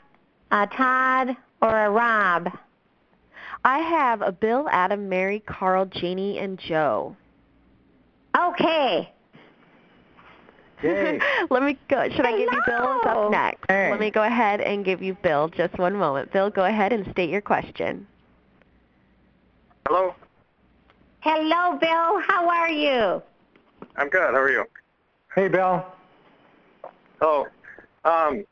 [0.52, 2.52] a Todd, or a Rob?
[3.66, 7.16] I have a Bill, Adam, Mary, Carl, Janie, and Joe.
[8.38, 9.12] Okay.
[10.84, 11.20] Yay.
[11.50, 12.08] Let me go.
[12.10, 13.66] Should I give you Bill is up next?
[13.68, 13.90] Hey.
[13.90, 15.48] Let me go ahead and give you Bill.
[15.50, 16.32] Just one moment.
[16.32, 18.06] Bill, go ahead and state your question.
[19.88, 20.14] Hello.
[21.22, 22.22] Hello, Bill.
[22.28, 23.20] How are you?
[23.96, 24.22] I'm good.
[24.22, 24.66] How are you?
[25.34, 25.84] Hey, Bill.
[27.22, 27.48] Oh,
[28.04, 28.46] um,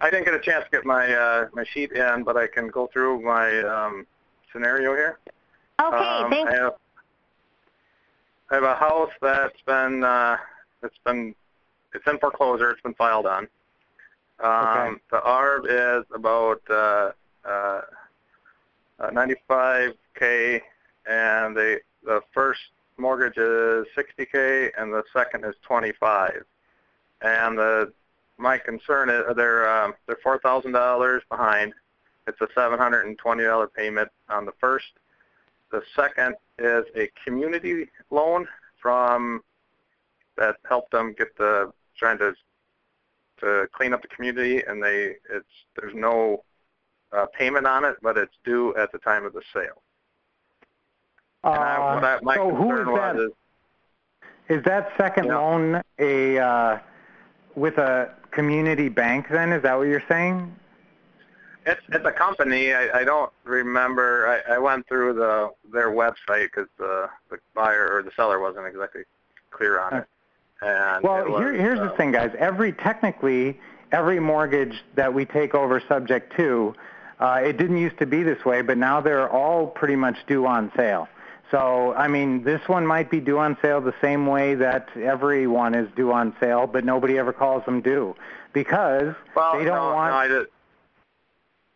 [0.00, 2.68] I didn't get a chance to get my uh, my sheet in, but I can
[2.68, 4.06] go through my um,
[4.52, 5.18] scenario here.
[5.80, 6.74] Okay, um, thank I have,
[8.50, 10.36] I have a house that's been uh,
[10.82, 11.34] it's been
[11.94, 12.70] it's in foreclosure.
[12.70, 13.48] It's been filed on.
[14.42, 15.00] Um, Okay.
[15.10, 17.12] The ARV is about uh,
[17.44, 17.80] uh,
[18.98, 20.60] uh, 95k,
[21.06, 22.60] and the the first
[22.96, 26.44] mortgage is 60k, and the second is 25.
[27.22, 27.92] And the
[28.40, 31.74] my concern is they're um, they're four thousand dollars behind.
[32.26, 34.86] It's a seven hundred and twenty dollar payment on the first.
[35.70, 38.48] The second is a community loan
[38.80, 39.42] from
[40.36, 42.34] that helped them get the trying to
[43.40, 46.44] to clean up the community, and they it's there's no
[47.12, 49.82] uh, payment on it, but it's due at the time of the sale.
[51.42, 53.22] And I, what I, my Uh, so who is concern was that?
[53.22, 55.36] is Is that second Yeah.
[55.38, 56.78] loan a uh,
[57.54, 59.26] with a community bank?
[59.30, 60.54] Then is that what you're saying?
[61.66, 62.72] It's it's a company.
[62.72, 64.42] I, I don't remember.
[64.48, 68.66] I, I went through the their website because the the buyer or the seller wasn't
[68.66, 69.02] exactly
[69.50, 70.06] clear on it.
[70.62, 72.34] And Well, it was, here, here's uh, the thing, guys.
[72.38, 73.60] Every technically,
[73.92, 76.74] every mortgage that we take over subject to,
[77.18, 80.46] uh, it didn't used to be this way, but now they're all pretty much due
[80.46, 81.08] on sale.
[81.50, 85.74] So, I mean, this one might be due on sale the same way that everyone
[85.74, 88.14] is due on sale, but nobody ever calls them due
[88.52, 90.12] because Well, they don't no, want.
[90.12, 90.46] no, I did,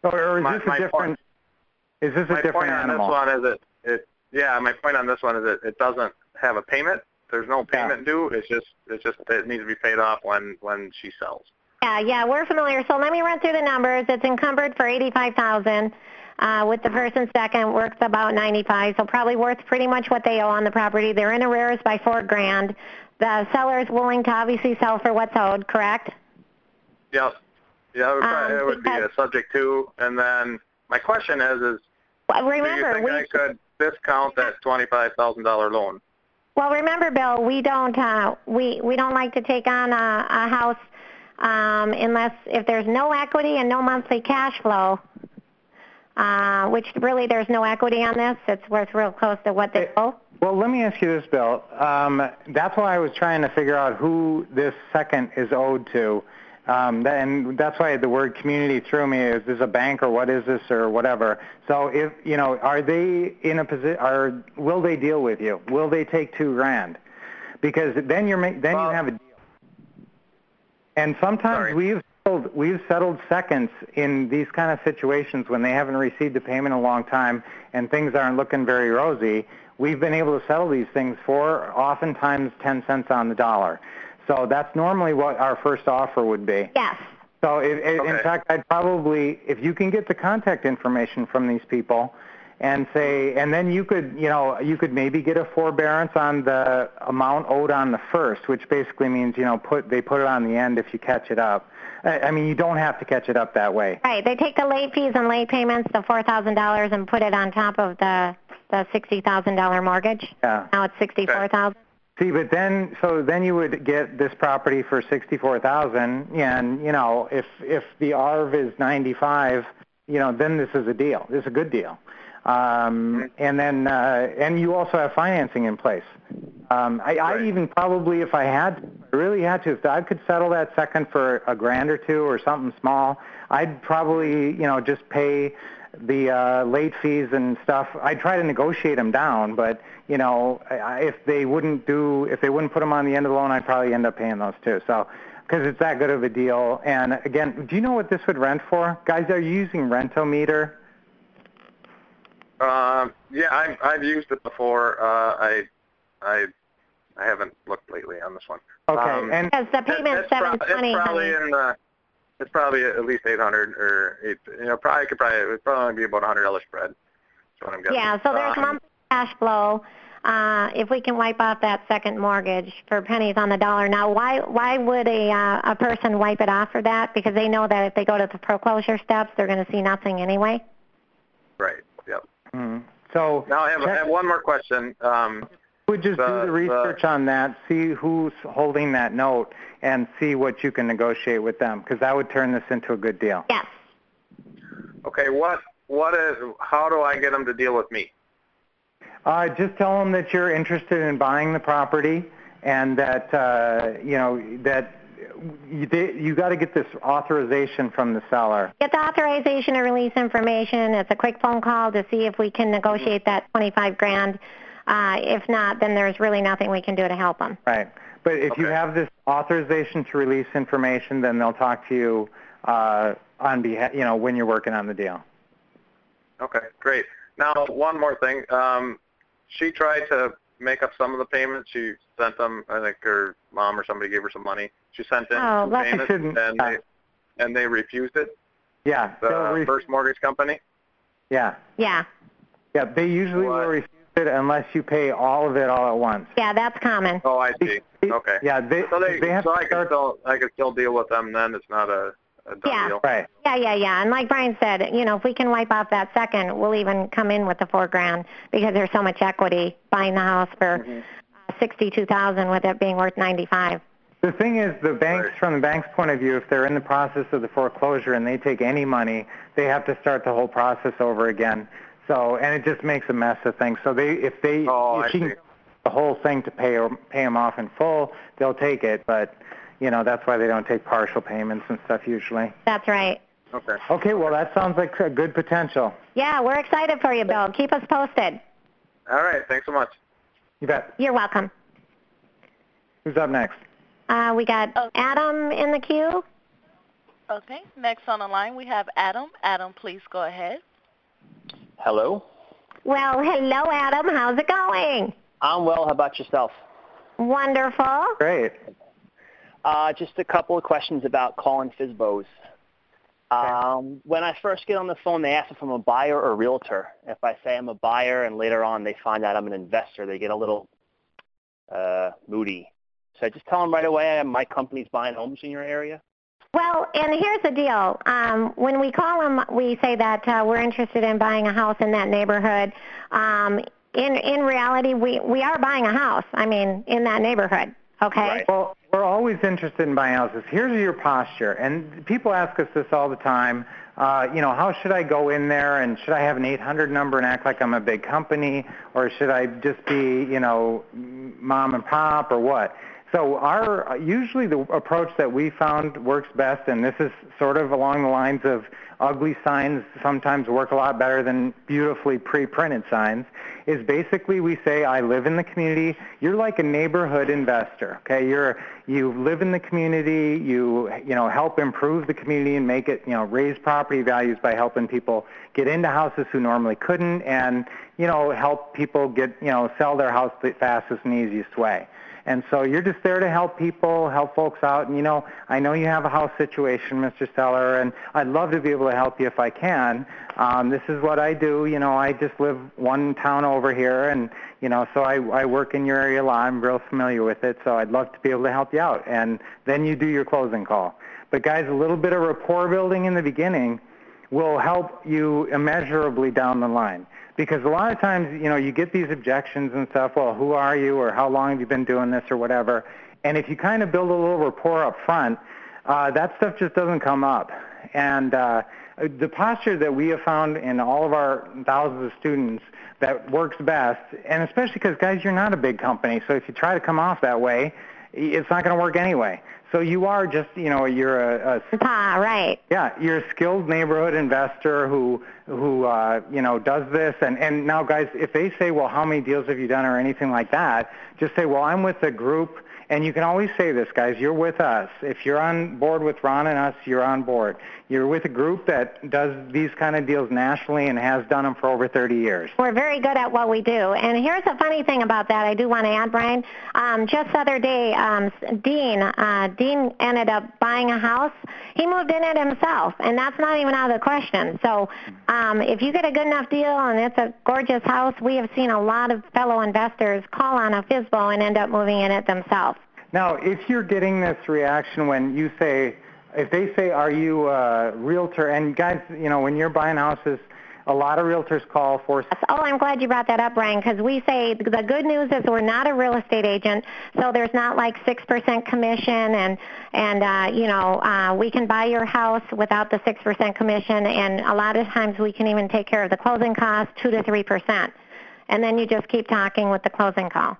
[0.05, 1.19] or, or is my- this a my different?
[2.01, 3.09] Is this a my different point on animal?
[3.09, 3.59] this one is that
[3.93, 4.09] it.
[4.31, 5.61] Yeah, my point on this one is it.
[5.67, 7.01] it doesn't have a payment.
[7.31, 7.87] There's no Yeah.
[7.89, 8.29] payment due.
[8.29, 11.47] It's just it's just it needs to be paid off when when she sells.
[11.83, 12.85] Yeah, yeah, we're familiar.
[12.89, 14.07] So let me run through the numbers.
[14.09, 15.93] It's encumbered for eighty-five thousand.
[16.40, 18.94] Uh, with the first and second, works about ninety-five.
[18.97, 21.12] So probably worth pretty much what they owe on the property.
[21.12, 22.75] They're in arrears by four grand.
[23.20, 25.68] The seller is willing to obviously sell for what's owed.
[25.68, 26.11] Correct?
[27.12, 27.37] Yep.
[27.94, 29.88] Yeah, it would, probably, Um, it would be a subject to.
[29.99, 31.81] And then my question is is
[32.29, 36.01] Well, do you think we I could discount that twenty five thousand dollar loan?
[36.57, 40.49] Well, remember, Bill, we don't uh, we we don't like to take on a, a
[40.49, 40.77] house
[41.38, 44.99] um, unless if there's no equity and no monthly cash flow.
[46.16, 48.37] Uh, which really there's no equity on this.
[48.46, 50.14] It's worth real close to what they owe.
[50.40, 51.64] Well, let me ask you this, Bill.
[51.77, 56.22] Um, that's why I was trying to figure out who this second is owed to.
[56.68, 59.18] Um, and that's why the word community threw me.
[59.18, 61.40] Is this a bank or what is this or whatever?
[61.66, 63.96] So if you know, are they in a position?
[63.98, 65.61] Are will they deal with you?
[65.68, 66.96] Will they take two grand?
[67.61, 69.20] Because then you're ma- then Well- you have a deal.
[70.96, 71.74] And sometimes Sorry.
[71.74, 76.41] we've settled, we've settled seconds in these kind of situations when they haven't received a
[76.41, 77.43] payment in a long time
[77.75, 79.47] and things aren't looking very rosy.
[79.77, 83.79] We've been able to settle these things for oftentimes 10 cents on the dollar.
[84.27, 86.71] So that's normally what our first offer would be.
[86.75, 86.97] Yes.
[87.43, 91.47] So it, it, in fact, I'd probably, if you can get the contact information from
[91.47, 92.15] these people,
[92.61, 96.45] and say, and then you could, you know, you could maybe get a forbearance on
[96.45, 100.27] the amount owed on the first, which basically means, you know, put they put it
[100.27, 101.69] on the end if you catch it up.
[102.05, 104.01] I I mean, you don't have to catch it up that way.
[104.05, 104.25] Right.
[104.25, 107.35] They take the late fees and late payments, the four thousand dollars, and put it
[107.35, 108.37] on top of the
[108.71, 110.27] the sixty thousand dollar mortgage.
[110.43, 110.69] Yeah.
[110.73, 111.77] Now it's sixty four thousand.
[112.21, 116.93] See, but then, so then you would get this property for sixty-four thousand, and you
[116.93, 119.64] know, if if the ARV is ninety-five,
[120.07, 121.27] you know, then this is a deal.
[121.29, 121.99] This is a good deal.
[122.45, 126.03] Um, and then, uh, and you also have financing in place.
[126.71, 127.21] Um, I, Right.
[127.21, 130.75] I'd even probably, if I had, I really had to, if I could settle that
[130.75, 133.19] second for a grand or two or something small,
[133.51, 135.55] I'd probably, you know, just pay
[135.97, 137.89] the uh, late fees and stuff.
[138.03, 142.25] I'd try to negotiate them down, but you know, I- I- if they wouldn't do,
[142.27, 144.17] if they wouldn't put them on the end of the loan, I'd probably end up
[144.19, 144.81] paying those too.
[144.87, 145.07] So,
[145.47, 146.81] because it's that good of a deal.
[146.85, 149.31] And again, do you know what this would rent for, guys?
[149.31, 150.73] Are you using Rentometer?
[152.61, 155.00] Um, yeah, I've I've used it before.
[155.00, 155.63] Uh, I
[156.23, 156.46] I
[157.17, 158.61] I haven't looked lately on this one.
[158.88, 161.44] Okay, Um, and Because the It- payment's it's, 720 it's probably honey.
[161.44, 161.77] in the.
[162.40, 164.38] It's probably at least 800 or eight.
[164.59, 166.90] You know, probably could probably it would probably be about a hundred dollar spread.
[166.90, 167.94] That's what I'm guessing.
[167.96, 169.85] Yeah, so there's Um, monthly cash flow.
[170.25, 173.88] Uh, if we can wipe off that second mortgage for pennies on the dollar.
[173.88, 177.15] Now, why why would a uh, a person wipe it off for that?
[177.15, 179.83] Because they know that if they go to the foreclosure steps, they're going to see
[179.83, 180.65] nothing anyway.
[181.59, 181.83] Right.
[182.55, 182.63] Yep.
[182.63, 182.83] mhm.
[183.13, 184.94] so Now I have, I have one more question.
[185.00, 185.48] Um,
[185.88, 189.52] would just the- do the the- research on that, see who's holding that note,
[189.83, 192.96] and see what you can negotiate with them, because that would turn this into a
[192.96, 193.44] good deal.
[193.50, 193.67] Yes.
[195.05, 196.37] okay, what what is?
[196.61, 198.11] How do I get them to deal with me?
[199.27, 202.25] Uh, just tell them that you're interested in buying the property,
[202.63, 204.96] and that uh, you know that
[205.71, 208.73] you, you got to get this authorization from the seller.
[208.81, 210.95] Get the authorization to release information.
[210.95, 214.39] It's a quick phone call to see if we can negotiate that 25 grand.
[214.87, 217.57] Uh, if not, then there's really nothing we can do to help them.
[217.67, 217.91] Right.
[218.23, 222.29] But if you have this authorization to release information, then they'll talk to you
[222.65, 225.23] uh, on behalf, you know, when you're working on the deal.
[226.41, 227.05] Okay, great.
[227.39, 228.45] Now one more thing.
[228.51, 228.99] Um,
[229.49, 231.71] she tried to make up some of the payments.
[231.71, 232.65] She sent them.
[232.69, 234.71] I think her mom or somebody gave her some money.
[234.92, 235.90] She sent in Oh, two lucky.
[235.90, 236.79] payments, Shouldn't- and they
[237.38, 238.37] and they refused it.
[238.85, 239.15] Yeah.
[239.21, 240.60] The re- first mortgage company.
[241.31, 241.54] yeah.
[241.77, 242.04] Yeah.
[242.75, 242.85] Yeah.
[242.87, 243.60] They usually What?
[243.60, 246.27] will refuse it unless you pay all of it all at once.
[246.38, 247.21] Yeah, that's common.
[247.25, 247.81] Oh, I see.
[248.04, 248.38] Okay.
[248.42, 248.60] Yeah.
[248.60, 249.88] They So they, they have so to I can start.
[249.88, 251.54] still I can still deal with them then.
[251.54, 252.15] It's not a,
[252.47, 252.88] a done Yeah.
[252.88, 253.01] deal.
[253.03, 253.27] Right.
[253.45, 254.03] Yeah, yeah, yeah.
[254.03, 257.09] And like Brian said, you know, if we can wipe off that second, we'll even
[257.09, 260.79] come in with the four grand because there's so much equity buying the house for
[260.79, 260.99] Mm-hmm.
[261.49, 263.81] uh, sixty-two thousand with it being worth ninety-five.
[264.23, 265.38] The thing is, the banks, Right.
[265.38, 268.27] from the bank's point of view, if they're in the process of the foreclosure and
[268.27, 271.69] they take any money, they have to start the whole process over again.
[272.09, 273.79] So, and it just makes a mess of things.
[273.85, 275.35] So they, if they, Oh, if she can
[275.85, 279.03] the whole thing to pay or pay them off in full, they'll take it.
[279.07, 279.35] But,
[279.81, 282.52] you know, that's why they don't take partial payments and stuff usually.
[282.64, 283.20] That's right.
[283.52, 283.75] Okay.
[283.90, 285.94] Okay, well that sounds like a good potential.
[286.14, 287.48] Yeah, we're excited for you, Bill.
[287.50, 288.40] Keep us posted.
[289.10, 289.42] All right.
[289.48, 289.90] Thanks so much.
[290.60, 290.94] You bet.
[290.98, 291.50] You're welcome.
[293.04, 293.56] Who's up next?
[294.08, 294.90] Uh, we got Oh.
[294.94, 296.25] Adam in the queue.
[297.31, 297.62] Okay.
[297.77, 299.27] Next on the line we have Adam.
[299.42, 300.58] Adam, please go ahead.
[301.79, 302.25] Hello.
[302.85, 304.08] Well, hello, Adam.
[304.08, 305.12] How's it going?
[305.40, 305.85] I'm well.
[305.85, 306.50] How about yourself?
[307.18, 308.06] Wonderful.
[308.18, 308.52] Great.
[309.65, 312.27] Uh, just a couple of questions about calling FISBOs.
[313.31, 316.33] Um, when I first get on the phone, they ask if I'm a buyer or
[316.33, 316.88] a realtor.
[317.06, 320.06] If I say I'm a buyer and later on they find out I'm an investor,
[320.06, 320.69] they get a little
[321.75, 322.71] uh, moody.
[323.19, 326.00] So I just tell them right away my company's buying homes in your area.
[326.52, 328.00] Well, and here's the deal.
[328.06, 331.77] Um, when we call them, we say that uh, we're interested in buying a house
[331.81, 332.73] in that neighborhood.
[333.10, 333.58] Um,
[333.94, 336.25] in in reality, we we are buying a house.
[336.35, 337.75] I mean, in that neighborhood.
[338.02, 338.21] Okay.
[338.21, 338.48] Right.
[338.48, 340.45] Well, we're always interested in houses.
[340.49, 343.67] Here's your posture, and people ask us this all the time.
[343.97, 346.92] Uh, you know, how should I go in there, and should I have an 800
[346.92, 348.65] number and act like I'm a big company,
[348.95, 352.77] or should I just be, you know, mom and pop, or what?
[353.15, 357.56] So our uh, usually the approach that we found works best, and this is sort
[357.56, 358.65] of along the lines of
[358.98, 363.25] ugly signs sometimes work a lot better than beautifully pre-printed signs,
[363.67, 365.96] is basically we say I live in the community.
[366.21, 368.00] You're like a neighborhood investor.
[368.00, 370.42] Okay, you're you live in the community.
[370.44, 374.38] You you know help improve the community and make it you know raise property values
[374.42, 377.65] by helping people get into houses who normally couldn't, and
[377.96, 381.87] you know help people get you know sell their house the fastest and easiest way.
[382.27, 384.88] And so you're just there to help people, help folks out.
[384.88, 387.29] And you know, I know you have a house situation, Mr.
[387.35, 390.06] Seller, and I'd love to be able to help you if I can.
[390.37, 391.66] Um, this is what I do.
[391.66, 394.31] You know, I just live one town over here, and
[394.62, 396.46] you know, so I, I work in your area a lot.
[396.46, 399.04] I'm real familiar with it, so I'd love to be able to help you out.
[399.06, 400.98] And then you do your closing call.
[401.31, 403.81] But guys, a little bit of rapport building in the beginning
[404.31, 407.06] will help you immeasurably down the line
[407.37, 410.53] because a lot of times you know you get these objections and stuff well who
[410.53, 412.85] are you or how long have you been doing this or whatever.
[413.25, 415.39] And if you kind of build a little rapport up front
[415.87, 417.51] uh, that stuff just doesn't come up.
[417.93, 418.63] And uh,
[418.97, 422.63] the posture that we have found in all of our thousands of students
[423.01, 426.55] that works best and especially because guys you're not a big company so if you
[426.55, 427.75] try to come off that way
[428.17, 429.40] it's not going to work anyway
[429.75, 432.60] so you are just, you know, you're a, a Ah, right.
[432.71, 437.17] yeah, you're a skilled neighborhood investor who who uh, you know does this.
[437.21, 439.98] And and now, guys, if they say, well, how many deals have you done or
[439.98, 443.73] anything like that, just say, well, I'm with a group And you can always say
[443.73, 444.91] this, guys, you're with us.
[445.03, 447.57] If you're on board with Ron and us, you're on board.
[447.89, 451.55] You're with a group that does these kind of deals nationally and has done them
[451.55, 452.51] for over 30 years.
[452.59, 453.93] We're very good at what we do.
[453.93, 456.45] And here's a funny thing about that I do want to add, Brian.
[456.75, 458.33] Um, just the other day, um,
[458.63, 461.33] Dean, uh, Dean ended up buying a house.
[461.75, 464.59] He moved in it himself, and that's not even out of the question.
[464.63, 464.89] So
[465.29, 468.49] um, if you get a good enough deal and it's a gorgeous house, we have
[468.55, 472.13] seen a lot of fellow investors call on a FISBO and end up moving in
[472.13, 472.79] it themselves.
[473.15, 475.94] Now, if you're getting this reaction when you say,
[476.37, 478.48] if they say, are you a realtor?
[478.48, 480.40] And guys, you know, when you're buying houses,
[480.88, 482.27] a lot of realtors call for.
[482.48, 485.44] Oh, I'm glad you brought that up, Brian, because we say the good news is
[485.44, 486.87] we're not a real estate agent,
[487.17, 489.58] so there's not like six percent commission, and
[489.92, 494.06] and uh, you know uh, we can buy your house without the six percent commission,
[494.06, 497.12] and a lot of times we can even take care of the closing costs, two
[497.12, 497.94] to three percent,
[498.48, 500.58] and then you just keep talking with the closing call.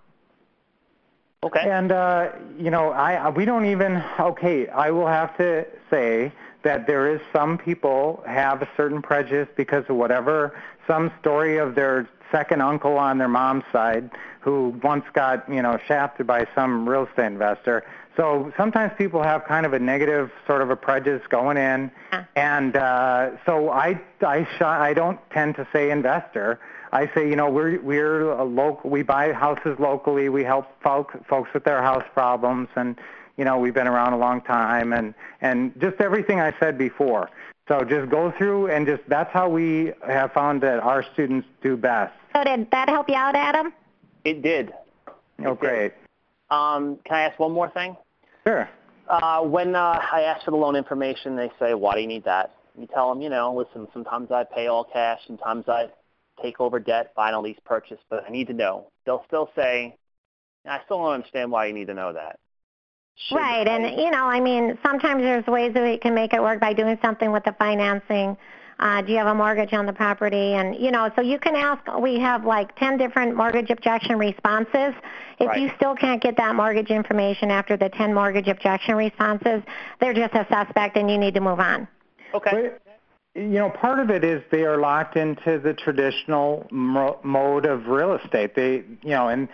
[1.45, 1.69] Okay.
[1.69, 4.03] And uh, you know, I we don't even.
[4.19, 6.33] Okay, I will have to say
[6.63, 11.75] that there is some people have a certain prejudice because of whatever some story of
[11.75, 16.89] their second uncle on their mom's side who once got you know shafted by some
[16.89, 17.85] real estate investor.
[18.17, 21.91] So sometimes people have kind of a negative sort of a prejudice going in,
[22.37, 26.61] and uh, so I I sh- I don't tend to say investor.
[26.93, 28.89] I say, you know, we're we're a local.
[28.89, 30.29] We buy houses locally.
[30.29, 32.97] We help folk, folks with their house problems, and
[33.37, 37.31] you know, we've been around a long time, and and just everything I said before.
[37.67, 41.77] So just go through, and just that's how we have found that our students do
[41.77, 42.13] best.
[42.37, 43.73] So did that help you out, Adam?
[44.25, 44.73] It did.
[45.45, 45.93] Oh, great.
[46.51, 47.97] Um, can I ask one more thing?
[48.47, 48.69] Sure.
[49.09, 52.25] Uh, when uh, I ask for the loan information, they say, "Why do you need
[52.25, 53.87] that?" You tell them, you know, listen.
[53.93, 55.21] Sometimes I pay all cash.
[55.27, 55.89] Sometimes I
[56.43, 58.89] take over debt, buy a lease purchase, but I need to know.
[59.07, 59.97] They'll still say,
[60.67, 62.39] I still don't understand why you need to know that.
[63.17, 66.33] Should Right, I- and you know, I mean, sometimes there's ways that we can make
[66.33, 68.37] it work by doing something with the financing.
[68.79, 70.55] Uh, do you have a mortgage on the property?
[70.55, 71.83] And you know, so you can ask.
[71.99, 74.95] We have like 10 different mortgage objection responses.
[75.39, 75.61] If Right.
[75.61, 79.63] you still can't get that mortgage information after the 10 mortgage objection responses,
[80.01, 81.89] they're just a suspect, and you need to move on.
[82.35, 82.71] Okay.
[83.37, 87.89] You know, part of it is they are locked into the traditional mo- mode of
[87.89, 88.55] real estate.
[88.55, 89.49] They, you know, and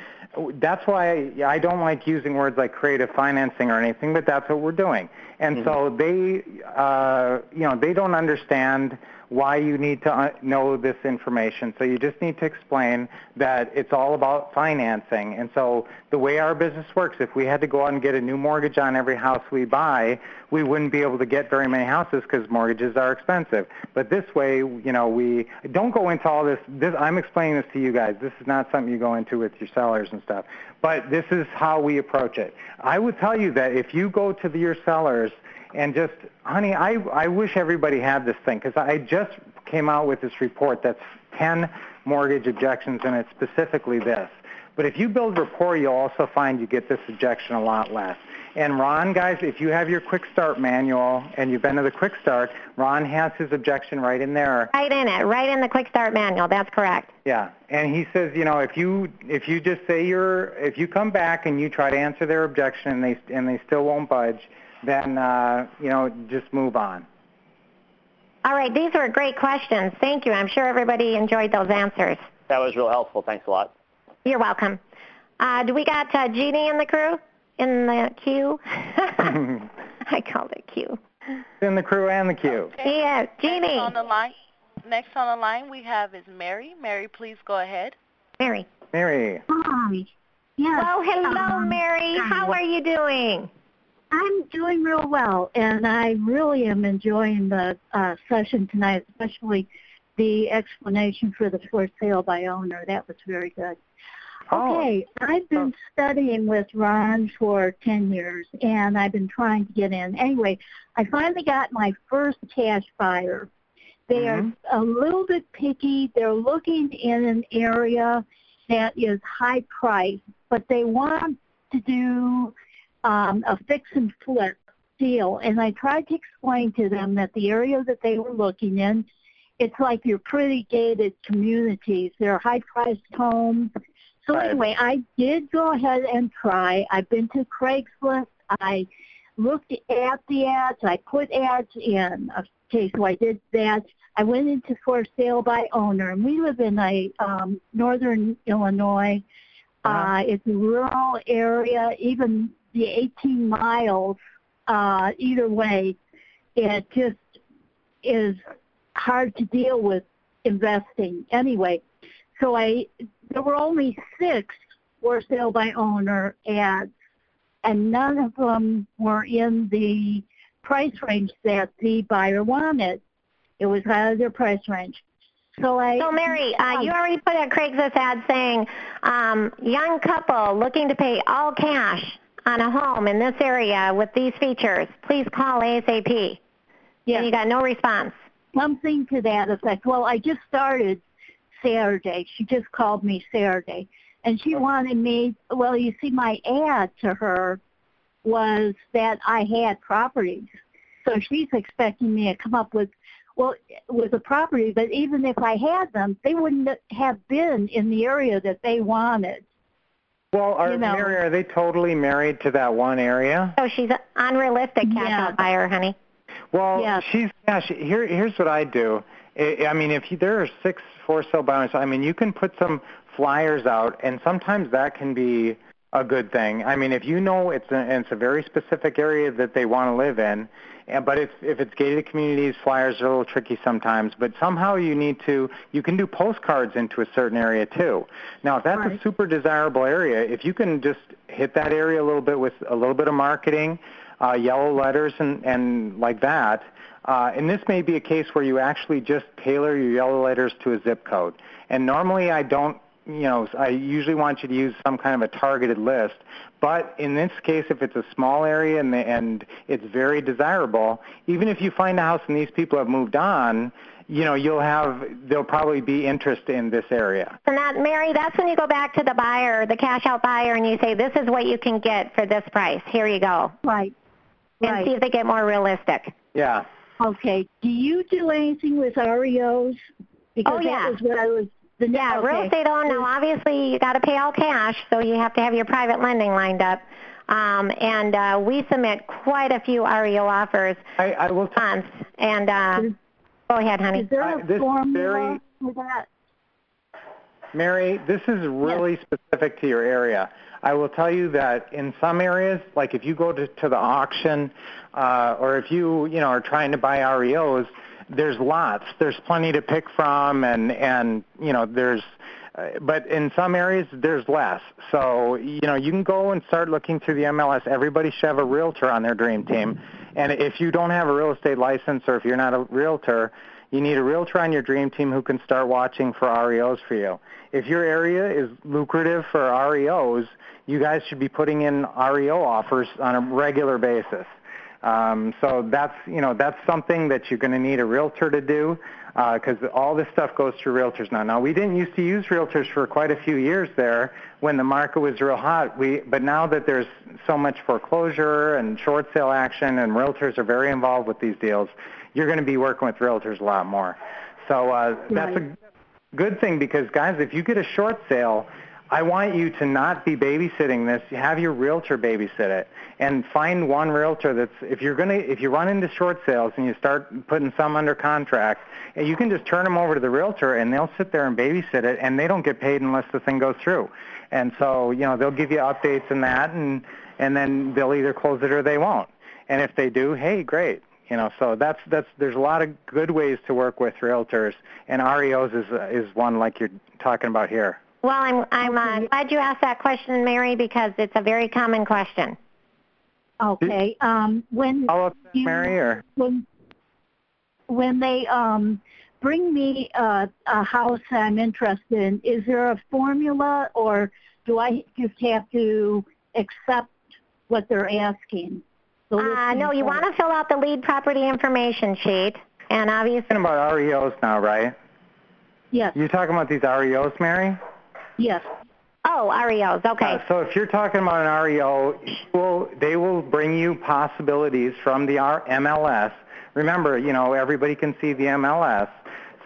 [0.61, 4.61] that's why I don't like using words like creative financing or anything, but that's what
[4.61, 5.09] we're doing.
[5.39, 6.45] And so they,
[6.77, 8.99] uh, you know, they don't understand
[9.31, 11.73] why you need to uh, know this information.
[11.79, 15.35] So you just need to explain that it's all about financing.
[15.35, 18.17] And so the way our business works, if we had to go out and get
[18.17, 20.19] a new mortgage on every house we buy,
[20.51, 23.69] we wouldn't be able to get very many houses because mortgages are expensive.
[23.95, 26.93] But this way, you know, we don't go into all this, this.
[26.99, 28.17] I'm explaining this to you guys.
[28.21, 30.45] This is not something you go into with your sellers and stuff.
[30.83, 32.53] But this is how we approach it.
[32.81, 35.31] I would tell you that if you go to the, your sellers
[35.75, 39.33] and just, honey, I, I wish everybody had this thing because I just
[39.67, 41.03] came out with this report that's
[41.39, 41.71] 10
[42.05, 44.29] mortgage objections and it's specifically this.
[44.77, 48.17] But if you build rapport, you'll also find you get this objection a lot less.
[48.57, 51.91] And Ron, guys, if you have your Quick Start manual and you've been to the
[51.91, 54.71] Quick Start, Ron has his objection right in there.
[54.75, 56.49] Right in it, right in the Quick Start manual.
[56.49, 57.13] That's correct.
[57.25, 60.89] Yeah, and he says, you know, if you if you just say you're if you
[60.89, 64.09] come back and you try to answer their objection and they and they still won't
[64.09, 64.49] budge,
[64.85, 67.07] then uh, you know just move on.
[68.45, 69.93] All right, these were great questions.
[70.01, 70.33] Thank you.
[70.33, 72.17] I'm sure everybody enjoyed those answers.
[72.49, 73.23] That was real helpful.
[73.23, 73.77] Thanks a lot.
[74.25, 74.79] You're welcome.
[75.39, 77.19] Uh, do we got uh, Jeannie in the crew?
[77.59, 78.59] In the queue?
[78.65, 80.99] I called it queue.
[81.61, 82.71] in the crew and the queue.
[82.79, 83.61] Yeah, Jeannie.
[83.69, 84.33] Next on the line,
[84.89, 86.75] next on the line we have is Mary.
[86.81, 87.95] Mary, please go ahead.
[88.39, 88.67] Mary.
[88.93, 89.43] Mary.
[89.49, 90.07] Hi.
[90.57, 90.83] Yes.
[90.83, 92.17] Well, hello, um, Mary.
[92.19, 92.27] hi.
[92.27, 93.51] How are you doing?
[94.13, 99.69] I'm doing real well, and I really am enjoying the uh, session tonight, especially
[100.17, 102.85] the explanation for the for sale by owner.
[102.87, 103.77] That was very good.
[104.51, 104.81] Oh.
[104.81, 109.93] Okay, I've been studying with Ron for 10 years, and I've been trying to get
[109.93, 110.19] in.
[110.19, 110.59] Anyway,
[110.97, 113.49] I finally got my first cash buyer.
[114.09, 114.57] They Mhm.
[114.73, 116.11] are a little bit picky.
[116.17, 118.25] They're looking in an area
[118.69, 121.39] that is high price, but they want
[121.71, 122.53] to do
[123.05, 124.57] um, a fix and flip
[124.99, 125.39] deal.
[125.43, 129.05] And I tried to explain to them that the area that they were looking in,
[129.59, 132.13] it's like your pretty gated communities.
[132.19, 133.71] They're high-priced homes.
[134.27, 136.87] So anyway, I did go ahead and try.
[136.91, 138.27] I've been to Craigslist.
[138.61, 138.87] I
[139.37, 140.79] looked at the ads.
[140.83, 142.31] I put ads in.
[142.69, 143.85] Okay, so I did that.
[144.17, 149.23] I went into for sale by owner, and we live in a um, northern Illinois.
[149.85, 149.99] Uh-huh.
[149.99, 151.97] Uh, it's a rural area.
[151.99, 154.17] Even the 18 miles
[154.67, 155.97] uh, either way,
[156.57, 157.17] it just
[158.03, 158.37] is
[158.97, 160.05] hard to deal with
[160.45, 161.83] investing anyway.
[162.41, 162.87] So I
[163.31, 164.55] there were only six
[165.01, 166.91] for sale by owner ads,
[167.65, 170.23] and none of them were in the
[170.63, 173.01] price range that the buyer wanted.
[173.59, 175.03] It was out of their price range.
[175.61, 175.99] So I.
[175.99, 178.67] So Mary, uh, you already put a Craigslist ad saying,
[179.03, 184.11] um, young couple looking to pay all cash on a home in this area with
[184.15, 184.89] these features.
[185.07, 186.39] Please call ASAP.
[187.05, 187.17] Yeah.
[187.17, 188.13] And you got no response.
[188.55, 189.87] Something to that effect.
[189.87, 191.01] Well, I just started
[191.63, 192.27] Saturday.
[192.37, 193.89] She just called me Saturday.
[194.25, 197.61] And she wanted me, well, you see, my ad to her
[198.25, 200.49] was that I had properties.
[201.07, 202.91] So she's expecting me to come up with,
[203.37, 203.55] well,
[203.89, 208.05] with a property, but even if I had them, they wouldn't have been in the
[208.05, 209.45] area that they wanted.
[210.33, 210.93] Well, are, You know.
[210.93, 213.53] Mary, are they totally married to that one area?
[213.59, 215.27] So she's an unrealistic cash Yeah.
[215.27, 215.97] out buyer, honey.
[216.53, 217.03] Well, Yes.
[217.11, 217.59] she's yeah.
[217.61, 219.03] She, here, here's what I do.
[219.37, 222.33] I, I mean, if you, there are six for sale buyers, I mean, you can
[222.33, 222.81] put some
[223.17, 225.57] flyers out, and sometimes that can be
[225.93, 226.63] a good thing.
[226.65, 229.89] I mean, if you know it's a, it's a very specific area that they want
[229.91, 230.49] to live in,
[230.89, 234.13] and, but if if it's gated communities, flyers are a little tricky sometimes.
[234.19, 238.07] But somehow you need to you can do postcards into a certain area too.
[238.43, 238.99] Now, if that's Right.
[238.99, 242.55] a super desirable area, if you can just hit that area a little bit with
[242.69, 243.79] a little bit of marketing,
[244.21, 246.63] uh, yellow letters and and like that.
[247.07, 250.53] Uh, and this may be a case where you actually just tailor your yellow letters
[250.63, 251.35] to a zip code.
[251.71, 252.77] And normally I don't,
[253.15, 256.15] you know, I usually want you to use some kind of a targeted list.
[256.61, 261.01] But in this case, if it's a small area and, the, and it's very desirable,
[261.27, 263.73] even if you find a house and these people have moved on,
[264.09, 267.39] you know, you'll have, there'll probably be interest in this area.
[267.47, 270.55] And that, Mary, that's when you go back to the buyer, the cash out buyer,
[270.55, 272.83] and you say, this is what you can get for this price.
[272.87, 273.53] Here you go.
[273.63, 273.93] Right.
[274.61, 274.85] And Right.
[274.85, 276.13] see if they get more realistic.
[276.35, 276.65] Yeah.
[277.01, 277.49] Okay.
[277.63, 279.77] Do you do anything with REOs?
[280.35, 280.83] Because Oh, yeah.
[280.83, 281.47] that was what I was.
[281.81, 282.27] The, Yeah, okay.
[282.27, 282.91] real estate owned.
[282.91, 286.01] Now, obviously, you got to pay all cash, so you have to have your private
[286.01, 286.81] lending lined up.
[287.31, 291.87] Um, and uh, we submit quite a few REO offers I, I will a month.
[292.19, 292.93] And uh, Is-
[293.49, 294.01] go ahead, honey.
[294.01, 296.07] Is there I- a this formula very- for that?
[297.55, 300.31] Mary, this is really specific to your area.
[300.63, 303.77] I will tell you that in some areas, like if you go to, to the
[303.77, 304.53] auction,
[304.95, 307.67] uh, or if you you know are trying to buy REOs,
[308.11, 308.85] there's lots.
[308.99, 312.03] There's plenty to pick from, and and you know there's.
[312.53, 314.61] Uh, but in some areas, there's less.
[314.91, 317.67] So you know you can go and start looking through the MLS.
[317.67, 319.81] Everybody should have a realtor on their dream team,
[320.17, 323.33] and if you don't have a real estate license or if you're not a realtor,
[323.71, 326.97] you need a realtor on your dream team who can start watching for REOs for
[326.97, 327.21] you.
[327.53, 330.27] If your area is lucrative for REOs,
[330.67, 334.27] you guys should be putting in REO offers on a regular basis.
[334.83, 338.41] Um, so that's you know that's something that you're going to need a realtor to
[338.41, 338.79] do
[339.15, 341.23] because all this stuff goes through realtors now.
[341.23, 344.65] Now we didn't used to use realtors for quite a few years there when the
[344.65, 345.77] market was real hot.
[345.79, 346.87] We but now that there's
[347.27, 351.69] so much foreclosure and short sale action and realtors are very involved with these deals,
[352.15, 353.99] you're going to be working with realtors a lot more.
[354.49, 355.57] So uh, that's a
[356.17, 358.47] good thing because guys, if you get a short sale,
[358.91, 361.03] I want you to not be babysitting this.
[361.17, 362.69] Have your realtor babysit it,
[363.01, 364.53] and find one realtor that's.
[364.61, 367.95] If you're gonna, if you run into short sales and you start putting some under
[367.95, 368.61] contract,
[368.95, 371.85] you can just turn them over to the realtor, and they'll sit there and babysit
[371.85, 373.91] it, and they don't get paid unless the thing goes through.
[374.31, 376.85] And so, you know, they'll give you updates in that, and
[377.19, 379.09] and then they'll either close it or they won't.
[379.49, 380.83] And if they do, hey, great.
[381.09, 384.55] You know, so that's that's there's a lot of good ways to work with realtors,
[384.89, 387.81] and REOs is is one like you're talking about here.
[388.03, 391.87] Well, I'm I'm uh, glad you asked that question, Mary, because it's a very common
[391.87, 392.37] question.
[393.43, 393.97] Okay.
[394.01, 396.47] Um, when Follow up, you, Mary, or when
[397.67, 398.81] when they um,
[399.21, 404.11] bring me a, a house that I'm interested in, is there a formula, or
[404.45, 406.91] do I just have to accept
[407.49, 408.63] what they're asking?
[409.09, 412.35] The Uh, no, you want to fill out the lead property information sheet,
[412.71, 414.75] and obviously, talking about REOs now, right?
[415.71, 415.93] Yes.
[415.95, 417.57] You're talking about these REOs, Mary?
[418.17, 418.43] Yes.
[419.05, 419.85] Oh, REOs.
[419.85, 420.15] Okay.
[420.15, 421.99] Uh, so if you're talking about an REO,
[422.33, 426.13] will, they will bring you possibilities from the R- MLS.
[426.55, 428.89] Remember, you know, everybody can see the MLS.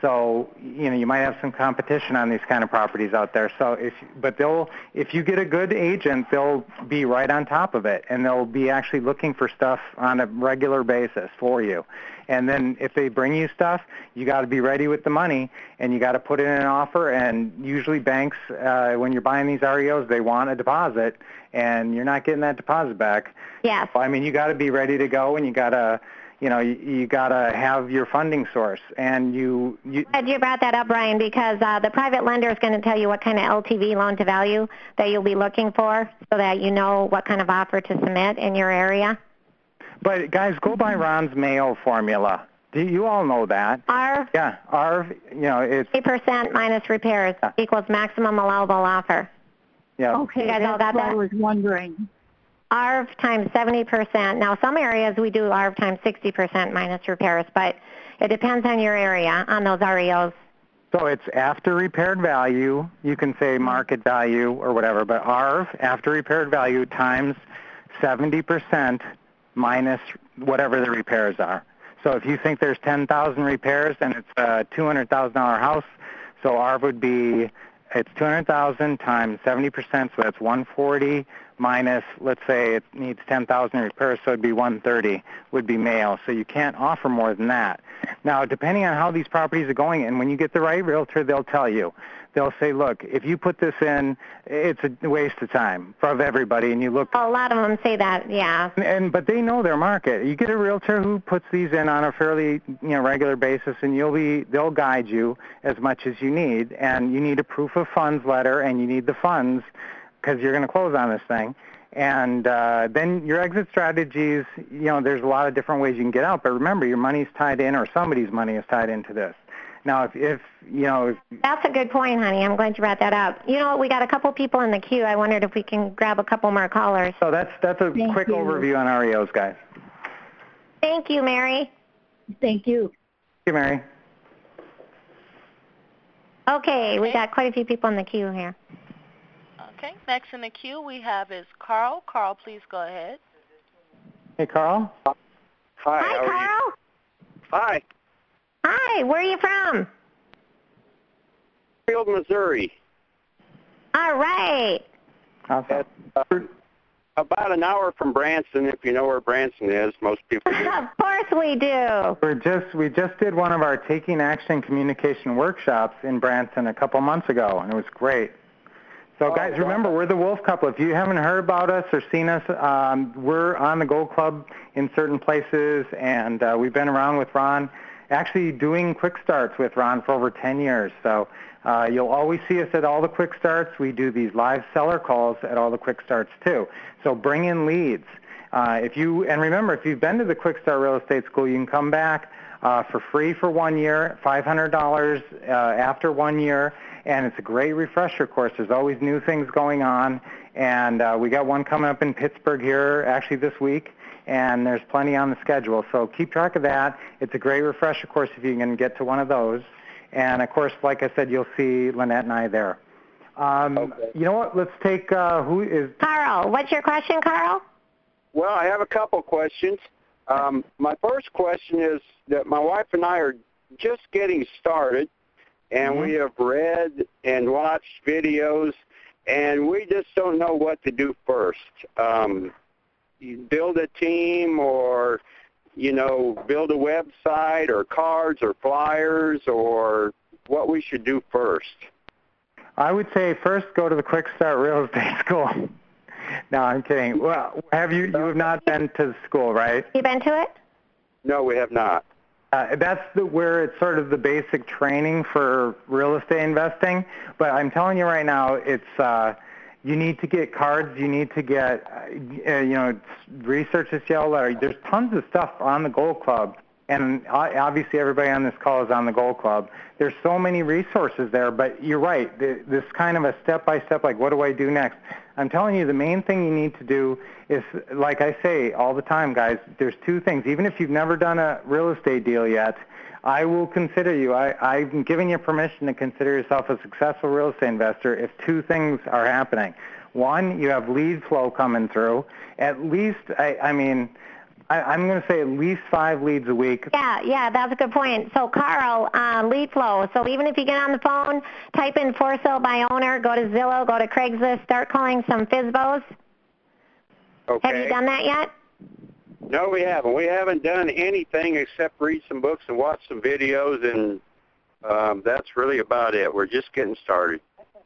[0.01, 3.51] So you know you might have some competition on these kind of properties out there.
[3.59, 7.75] So if but they'll if you get a good agent, they'll be right on top
[7.75, 11.87] of it, and they'll be actually looking for stuff on a regular basis for you.
[12.29, 13.83] And then if they bring you stuff,
[14.15, 16.67] you got to be ready with the money, and you got to put in an
[16.67, 17.11] offer.
[17.11, 21.17] And usually banks, uh, when you're buying these REOs, they want a deposit,
[21.53, 23.35] and you're not getting that deposit back.
[23.63, 23.89] Yes.
[23.95, 26.01] I mean, you got to be ready to go, and you got to
[26.41, 29.79] you know, you, you got to have your funding source, and you.
[29.85, 32.83] you Glad you brought that up, Brian, because uh, the private lender is going to
[32.83, 34.69] tell you what kind of LTV loan to value
[34.99, 38.37] that you'll be looking for, so that you know what kind of offer to submit
[38.37, 39.19] in your area.
[40.03, 42.47] But guys, go by Ron's MAO formula.
[42.73, 43.83] Do you all know that?
[43.89, 45.15] ARV, Yeah, ARV.
[45.31, 49.31] You know, it's 8% minus repairs equals maximum allowable offer.
[49.97, 50.17] yeah.
[50.17, 52.09] Okay, You guys all that's got what I was wondering.
[52.73, 54.39] ARV times 70%.
[54.39, 57.77] Now, some areas we do ARV times 60% minus repairs, but
[58.21, 60.33] it depends on your area on those REOs.
[60.91, 62.89] So it's after repaired value.
[63.03, 63.65] You can say mm-hmm.
[63.65, 67.37] market value or whatever, but ARV after repaired value times
[68.01, 69.01] 70%
[69.55, 70.01] minus
[70.37, 71.65] whatever the repairs are.
[72.03, 75.85] So if you think there's 10,000 repairs and it's a $200,000 house,
[76.43, 77.51] so ARV would be
[77.95, 81.25] it's 200,000 times 70%, so that's 140
[81.59, 86.19] minus, let's say it needs 10,000 repairs, so it'd be 130 would be male.
[86.27, 87.81] So you can't offer more than that.
[88.25, 91.23] Now, depending on how these properties are going, and when you get the right realtor,
[91.23, 91.93] they'll tell you.
[92.35, 94.17] They'll say, look, if you put this in,
[94.47, 97.97] it's a waste of time of everybody, and you look A lot of them say
[97.97, 98.71] that, yeah.
[98.77, 100.27] and, and but they know their market.
[100.27, 103.77] You get a realtor who puts these in on a fairly you know regular basis,
[103.83, 106.73] and you'll be they'll guide you as much as you need.
[106.73, 109.65] And you need a proof of funds letter, and you need the funds
[110.21, 111.55] because you're going to close on this thing.
[111.93, 116.03] And uh, then your exit strategies, you know, there's a lot of different ways you
[116.03, 116.43] can get out.
[116.43, 119.35] But remember, your money's tied in, or somebody's money is tied into this.
[119.85, 122.43] Now, if, if you know, if, That's a good point, honey.
[122.43, 123.39] I'm glad you brought that up.
[123.47, 125.05] You know, we got a couple people in the queue.
[125.05, 127.15] I wondered if we can grab a couple more callers.
[127.21, 128.35] so that's that's a Thank quick you.
[128.35, 129.57] overview on REOs, guys.
[130.81, 131.71] Thank you, Mary.
[132.41, 132.93] Thank you.
[133.45, 133.83] Thank you, Mary.
[136.49, 138.55] Okay, we got quite a few people in the queue here.
[139.79, 139.95] Okay.
[140.07, 142.03] Next in the queue we have is Carl.
[142.07, 143.19] Carl, please go ahead.
[144.39, 144.93] Hey, Carl.
[145.07, 145.13] Hi,
[145.77, 146.31] Hi, how are you?
[146.31, 146.73] Carl.
[147.51, 147.83] Hi,
[148.65, 149.87] Hi, where are you from?
[151.87, 152.73] Field, Missouri.
[153.95, 154.81] All right.
[155.49, 155.85] Awesome.
[156.17, 156.25] Uh,
[157.17, 159.93] about an hour from Branson, if you know where Branson is.
[160.01, 160.69] Most people do.
[160.69, 162.17] of course we do.
[162.23, 166.75] We're just we just did one of our taking action communication workshops in Branson a
[166.75, 168.33] couple months ago, and it was great.
[169.21, 169.59] So Oh, guys, wow.
[169.59, 170.69] remember we're the Wolf Couple.
[170.69, 174.49] If you haven't heard about us or seen us, um, we're on the Gold Club
[174.75, 177.71] in certain places, and uh, we've been around with Ron,
[178.15, 180.93] actually doing quick starts with Ron for over 10 years.
[181.03, 181.29] So
[181.65, 183.79] uh, you'll always see us at all the quick starts.
[183.79, 186.69] We do these live seller calls at all the quick starts too.
[187.03, 188.07] So bring in leads.
[188.53, 191.49] Uh, if you and remember, if you've been to the Quick Start Real Estate School,
[191.49, 192.31] you can come back
[192.63, 196.73] uh, for free for one year, $500 uh, after one year,
[197.05, 198.53] and it's a great refresher course.
[198.57, 200.21] There's always new things going on,
[200.55, 203.91] and uh, we got one coming up in Pittsburgh here actually this week,
[204.27, 205.85] and there's plenty on the schedule.
[205.93, 206.99] So keep track of that.
[207.21, 209.63] It's a great refresher course if you can get to one of those.
[210.13, 212.79] And of course, like I said, you'll see Lynette and I there.
[213.37, 214.11] Um, Okay.
[214.15, 214.57] You know what?
[214.57, 217.63] Let's take uh, who is Carl, what's your question, Carl?
[218.33, 219.79] Well, I have a couple questions.
[220.29, 223.37] Um, my first question is that my wife and I are
[223.79, 225.09] just getting started,
[225.71, 228.73] and we have read and watched videos,
[229.27, 231.59] and we just don't know what to do first.
[231.97, 232.53] Um, you
[233.49, 235.21] build a team, or
[235.77, 240.13] you know, build a website, or cards, or flyers, or
[240.47, 241.77] what we should do first.
[242.77, 245.69] I would say first go to the Quick Start Real Estate School.
[246.51, 247.19] no, I'm kidding.
[247.21, 249.85] Well, have you you have not been to the school, right?
[249.95, 250.51] You been to it?
[251.25, 252.05] No, we have not.
[252.53, 257.05] Uh, that's the, where it's sort of the basic training for real estate investing.
[257.37, 259.35] But I'm telling you right now, it's uh,
[259.85, 260.99] you need to get cards.
[260.99, 262.99] You need to get uh, you know
[263.43, 264.55] research this yellow letter.
[264.59, 266.57] There's tons of stuff on the Gold Club,
[266.89, 269.71] and obviously everybody on this call is on the Gold Club.
[269.99, 271.51] There's so many resources there.
[271.51, 272.37] But you're right.
[272.39, 274.97] This kind of a step by step, like what do I do next?
[275.37, 277.19] I'm telling you, the main thing you need to do
[277.49, 277.63] is,
[277.93, 280.47] like I say all the time, guys, there's two things.
[280.47, 282.79] Even if you've never done a real estate deal yet,
[283.25, 287.51] I will consider you, I, I'm giving you permission to consider yourself a successful real
[287.51, 289.75] estate investor if two things are happening.
[290.13, 292.27] One, you have lead flow coming through.
[292.59, 294.11] At least, I, I mean,
[294.69, 296.87] I, I'm going to say at least five leads a week.
[296.93, 298.31] Yeah, yeah, that's a good point.
[298.35, 300.09] So, Carl, uh, lead flow.
[300.13, 301.41] So even if you get on the phone,
[301.75, 305.47] type in for sale by owner, go to Zillow, go to Craigslist, start calling some
[305.47, 306.05] FSBOs.
[307.49, 307.69] Okay.
[307.69, 308.51] Have you done that yet?
[309.49, 310.15] No, we haven't.
[310.15, 314.21] We haven't done anything except read some books and watch some videos, and
[314.89, 316.33] um, that's really about it.
[316.33, 317.41] We're just getting started.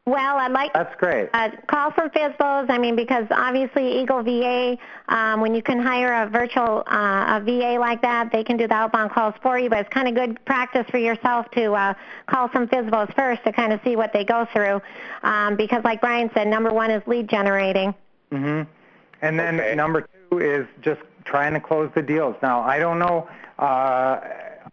[0.06, 1.28] Well, I'd like That's great.
[1.34, 2.70] uh, call some FSBOs.
[2.70, 4.78] I mean, because obviously Eagle VA,
[5.08, 8.66] um, when you can hire a virtual uh, a VA like that, they can do
[8.66, 9.68] the outbound calls for you.
[9.68, 11.92] But it's kind of good practice for yourself to uh,
[12.26, 14.80] call some FSBOs first to kind of see what they go through.
[15.24, 17.94] Um, because, like Brian said, number one is lead generating.
[18.32, 18.62] hmm
[19.20, 19.74] And then Okay.
[19.74, 22.36] number two is just trying to close the deals.
[22.42, 24.20] Now, I don't know uh,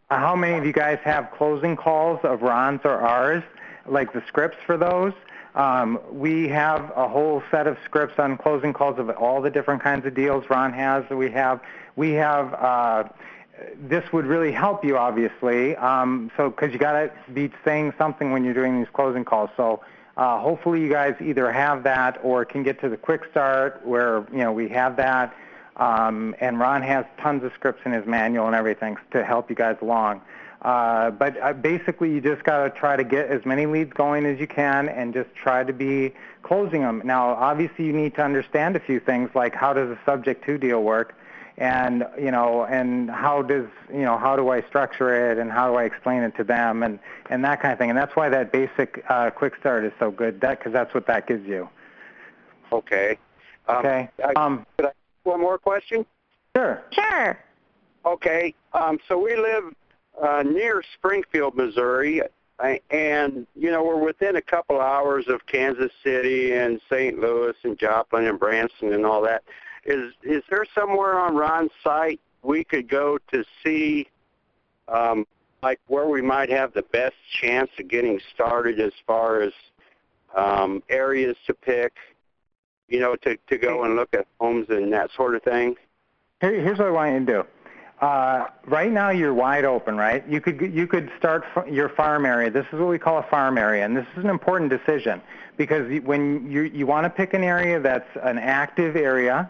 [0.09, 3.43] how many of you guys have closing calls of Ron's or ours,
[3.85, 5.13] like the scripts for those.
[5.55, 9.81] Um, we have a whole set of scripts on closing calls of all the different
[9.81, 11.05] kinds of deals Ron has.
[11.09, 11.61] That we have,
[11.95, 12.53] we have.
[12.53, 13.03] Uh,
[13.79, 15.77] this would really help you, obviously.
[15.77, 19.49] Um, so, because you got to be saying something when you're doing these closing calls.
[19.55, 19.81] So,
[20.17, 24.25] uh, hopefully, you guys either have that or can get to the quick start where
[24.31, 25.33] you know we have that.
[25.77, 29.55] Um, and Ron has tons of scripts in his manual and everything to help you
[29.55, 30.21] guys along.
[30.61, 34.25] Uh, but uh, basically, you just got to try to get as many leads going
[34.25, 36.11] as you can and just try to be
[36.41, 37.01] closing them.
[37.05, 40.57] Now, obviously, you need to understand a few things like how does a subject to
[40.57, 41.15] deal work,
[41.57, 45.69] and you know, and how does you know how do I structure it, and how
[45.69, 46.97] do I explain it to them, and
[47.29, 47.91] and that kind of thing.
[47.91, 51.05] And that's why that basic uh, quick start is so good, that because that's what
[51.05, 51.69] that gives you.
[52.71, 53.19] Okay.
[53.67, 54.09] Um, Okay.
[54.35, 54.91] Um, could I
[55.25, 56.05] one more question?
[56.55, 56.83] Sure.
[56.91, 57.39] Sure.
[58.05, 58.53] Okay.
[58.73, 59.73] Um, so we live
[60.21, 62.21] uh, near Springfield, Missouri,
[62.89, 67.19] and you know we're within a couple hours of Kansas City and St.
[67.19, 69.43] Louis and Joplin and Branson and all that.
[69.85, 74.07] Is is there somewhere on Ron's site we could go to see,
[74.87, 75.25] um,
[75.61, 79.51] like where we might have the best chance of getting started as far as
[80.35, 81.93] um, areas to pick?
[82.87, 85.75] You know, to to go and look at homes and that sort of thing.
[86.41, 87.43] Here, here's what I want you to do.
[88.01, 90.27] Uh, right now, you're wide open, right?
[90.27, 92.51] You could you could start your farm area.
[92.51, 95.21] This is what we call a farm area, and this is an important decision
[95.57, 99.49] because when you you want to pick an area that's an active area,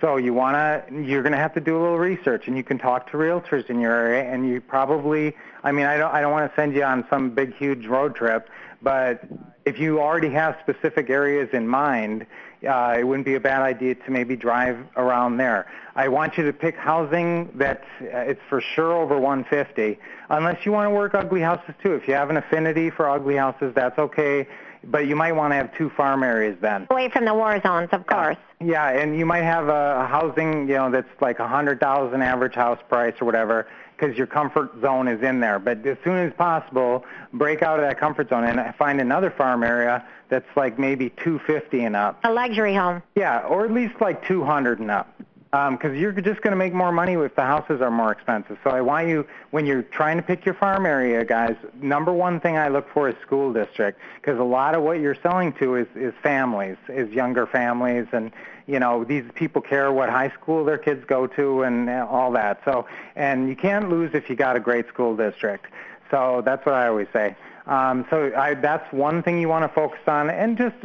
[0.00, 2.62] so you want to you're going to have to do a little research, and you
[2.62, 6.20] can talk to realtors in your area, and you probably I mean I don't I
[6.20, 8.48] don't want to send you on some big huge road trip,
[8.80, 9.24] but
[9.64, 12.24] if you already have specific areas in mind,
[12.68, 15.66] uh, it wouldn't be a bad idea to maybe drive around there.
[15.96, 19.98] I want you to pick housing that's uh, it's for sure over 150,
[20.28, 21.94] unless you want to work ugly houses too.
[21.94, 24.46] If you have an affinity for ugly houses, that's okay.
[24.84, 26.86] But you might want to have two farm areas then.
[26.90, 28.38] Away from the war zones, of course.
[28.60, 32.22] Yeah, and you might have a, a housing, you know, that's like a hundred thousand
[32.22, 33.66] average house price or whatever,
[34.00, 35.58] because your comfort zone is in there.
[35.58, 39.62] But as soon as possible, break out of that comfort zone and find another farm
[39.62, 42.18] area that's like maybe 250 and up.
[42.24, 43.02] A luxury home.
[43.14, 45.14] Yeah, or at least like 200 and up.
[45.52, 48.56] Um, because you're just going to make more money if the houses are more expensive.
[48.62, 52.38] So I want you, when you're trying to pick your farm area, guys, number one
[52.38, 53.98] thing I look for is school district.
[54.20, 58.30] Because a lot of what you're selling to is, is families, is younger families, and
[58.70, 62.60] you know these people care what high school their kids go to and all that.
[62.64, 65.66] So and you can't lose if you got a great school district.
[66.10, 67.36] So that's what I always say.
[67.66, 70.76] Um, so I, that's one thing you want to focus on, and just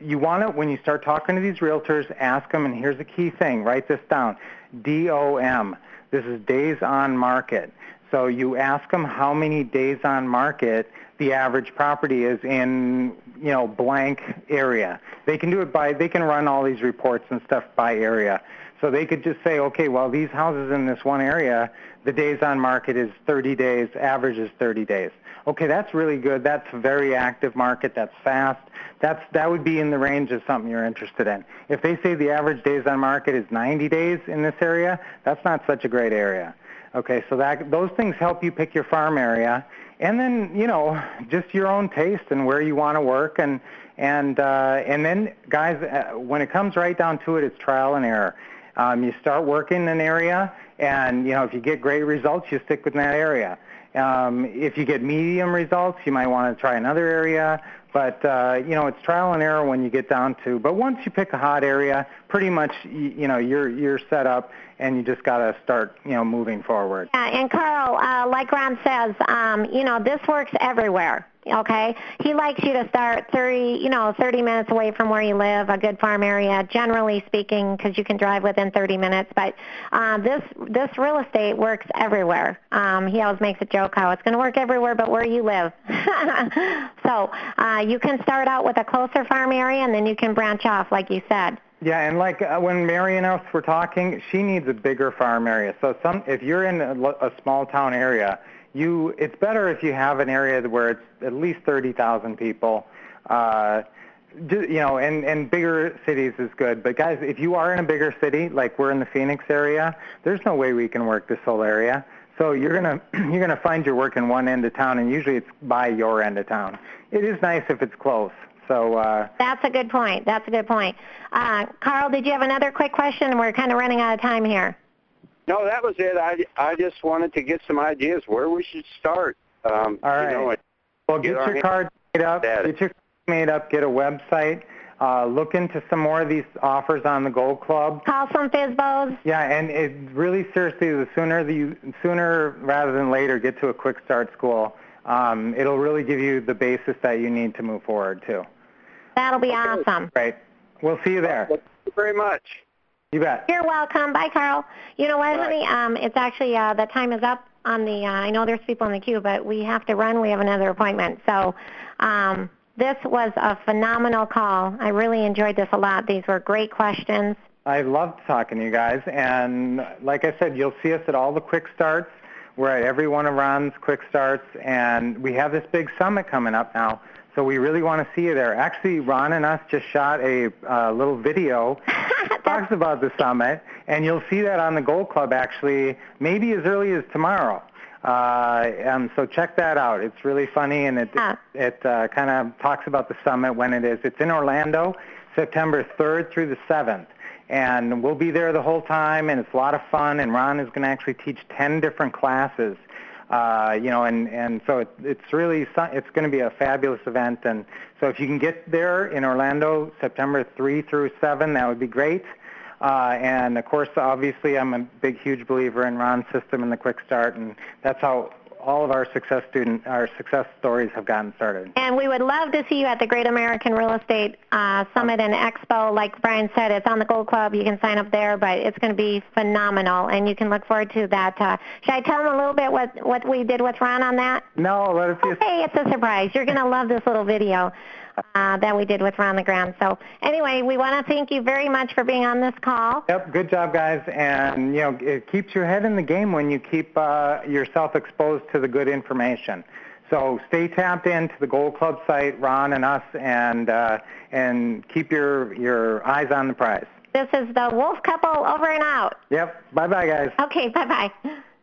[0.00, 2.64] you want to when you start talking to these realtors, ask them.
[2.64, 4.36] And here's a key thing: write this down.
[4.82, 5.76] DOM.
[6.10, 7.72] This is days on market.
[8.10, 13.50] So you ask them how many days on market the average property is in, you
[13.50, 15.00] know, blank area.
[15.26, 18.40] They can do it by they can run all these reports and stuff by area.
[18.80, 21.70] So they could just say, okay, well these houses in this one area,
[22.04, 25.10] the days on market is 30 days, average is 30 days.
[25.46, 26.42] Okay, that's really good.
[26.42, 27.94] That's a very active market.
[27.94, 28.60] That's fast.
[29.00, 31.44] That's that would be in the range of something you're interested in.
[31.68, 35.44] If they say the average days on market is 90 days in this area, that's
[35.44, 36.54] not such a great area.
[36.94, 39.66] Okay, so that those things help you pick your farm area,
[39.98, 43.60] and then you know just your own taste and where you want to work, and
[43.98, 47.96] and uh, and then guys, uh, when it comes right down to it, it's trial
[47.96, 48.36] and error.
[48.76, 52.52] Um, you start working in an area, and you know if you get great results,
[52.52, 53.58] you stick with that area.
[53.96, 57.60] Um, if you get medium results, you might want to try another area.
[57.94, 60.58] But uh, you know, it's trial and error when you get down to.
[60.58, 64.26] But once you pick a hot area, pretty much you, you know you're you're set
[64.26, 67.08] up, and you just got to start you know moving forward.
[67.14, 71.28] Yeah, and Carl, uh, like Ron says, um, you know, this works everywhere.
[71.46, 75.36] Okay, he likes you to start 30, you know, 30 minutes away from where you
[75.36, 79.30] live, a good farm area, generally speaking, because you can drive within 30 minutes.
[79.36, 79.54] But
[79.92, 82.58] uh, this this real estate works everywhere.
[82.72, 85.42] Um, he always makes a joke how it's going to work everywhere, but where you
[85.42, 85.72] live.
[87.04, 90.32] so uh, you can start out with a closer farm area, and then you can
[90.32, 91.58] branch off, like you said.
[91.84, 95.46] Yeah, and like uh, when Mary and us were talking, she needs a bigger farm
[95.46, 95.74] area.
[95.82, 98.38] So some, if you're in a, a small town area,
[98.74, 102.86] you it's better if you have an area where it's at least 30,000 people.
[103.26, 103.82] Uh,
[104.50, 106.82] you know, and and bigger cities is good.
[106.82, 109.96] But guys, if you are in a bigger city, like we're in the Phoenix area,
[110.24, 112.04] there's no way we can work this whole area.
[112.36, 115.36] So you're gonna you're gonna find your work in one end of town, and usually
[115.36, 116.78] it's by your end of town.
[117.12, 118.32] It is nice if it's close.
[118.66, 120.24] So uh, that's a good point.
[120.24, 120.96] That's a good point.
[121.32, 123.38] Uh, Carl, did you have another quick question?
[123.38, 124.76] We're kind of running out of time here.
[125.46, 126.16] No, that was it.
[126.16, 129.36] I, I just wanted to get some ideas where we should start.
[129.64, 130.30] Um, All right.
[130.30, 130.56] You know,
[131.08, 132.42] well, get, get your card made up.
[132.42, 132.94] Get your card
[133.28, 133.70] made up.
[133.70, 134.62] Get a website.
[135.00, 138.04] Uh, look into some more of these offers on the Gold Club.
[138.04, 139.18] Call some FSBOs.
[139.24, 143.74] Yeah, and it really seriously, the sooner the sooner rather than later, get to a
[143.74, 144.76] quick start school.
[145.04, 148.44] Um, it'll really give you the basis that you need to move forward too.
[149.16, 149.56] That'll be okay.
[149.56, 150.10] awesome.
[150.14, 150.36] Great.
[150.80, 151.46] We'll see you there.
[151.48, 152.42] Thank you very much.
[153.14, 153.44] You bet.
[153.48, 154.12] You're welcome.
[154.12, 154.64] Bye, Carl.
[154.96, 155.44] You know what, Bye.
[155.44, 155.64] honey?
[155.64, 158.04] Um, it's actually uh, the time is up on the.
[158.04, 160.20] Uh, I know there's people in the queue, but we have to run.
[160.20, 161.20] We have another appointment.
[161.24, 161.54] So
[162.00, 164.74] um, this was a phenomenal call.
[164.80, 166.08] I really enjoyed this a lot.
[166.08, 167.36] These were great questions.
[167.66, 171.32] I loved talking to you guys, and like I said, you'll see us at all
[171.32, 172.10] the quick starts.
[172.56, 176.56] We're at every one of Ron's quick starts, and we have this big summit coming
[176.56, 177.00] up now.
[177.34, 178.54] So we really want to see you there.
[178.54, 183.60] Actually, Ron and us just shot a uh, little video that talks about the summit,
[183.88, 187.60] and you'll see that on the Gold Club actually maybe as early as tomorrow.
[188.04, 190.00] Uh, and so check that out.
[190.00, 191.36] It's really funny, and it yeah.
[191.54, 193.98] it, it uh, kind of talks about the summit when it is.
[194.04, 194.94] It's in Orlando,
[195.34, 197.06] September 3rd through the 7th,
[197.48, 200.20] and we'll be there the whole time, and it's a lot of fun.
[200.20, 202.76] And Ron is going to actually teach 10 different classes
[203.34, 207.00] uh, you know, and and so it, it's really it's going to be a fabulous
[207.04, 207.40] event.
[207.42, 207.64] And
[207.98, 211.88] so if you can get there in Orlando, September 3 through 7, that would be
[211.88, 212.24] great.
[212.80, 216.76] Uh, and of course, obviously, I'm a big, huge believer in Ron's system and the
[216.76, 218.32] Quick Start, and that's how
[218.64, 221.70] all of our success student, our success stories have gotten started.
[221.76, 225.20] And we would love to see you at the Great American Real Estate uh, Summit
[225.20, 225.94] and Expo.
[225.94, 227.54] Like Brian said, it's on the Gold Club.
[227.54, 230.66] You can sign up there, but it's going to be phenomenal, and you can look
[230.66, 231.40] forward to that.
[231.40, 234.16] Uh, should I tell them a little bit what what we did with Ron on
[234.16, 234.44] that?
[234.56, 235.18] No, let us.
[235.22, 236.30] Okay, it's a surprise.
[236.34, 237.72] You're going to love this little video
[238.34, 239.74] uh, that we did with Ron LeGrand.
[239.80, 243.04] So anyway, we want to thank you very much for being on this call.
[243.08, 244.02] Yep, good job, guys.
[244.12, 247.96] And you know, it keeps your head in the game when you keep uh, yourself
[247.96, 249.64] exposed to the good information.
[250.10, 253.98] So stay tapped into the Gold Club site, Ron and us, and uh,
[254.32, 256.86] and keep your your eyes on the prize.
[257.14, 259.18] This is the Wolf Couple over and out.
[259.30, 259.72] Yep.
[259.72, 260.30] Bye bye, guys.
[260.40, 260.68] Okay.
[260.68, 260.86] Bye
[261.24, 261.32] bye.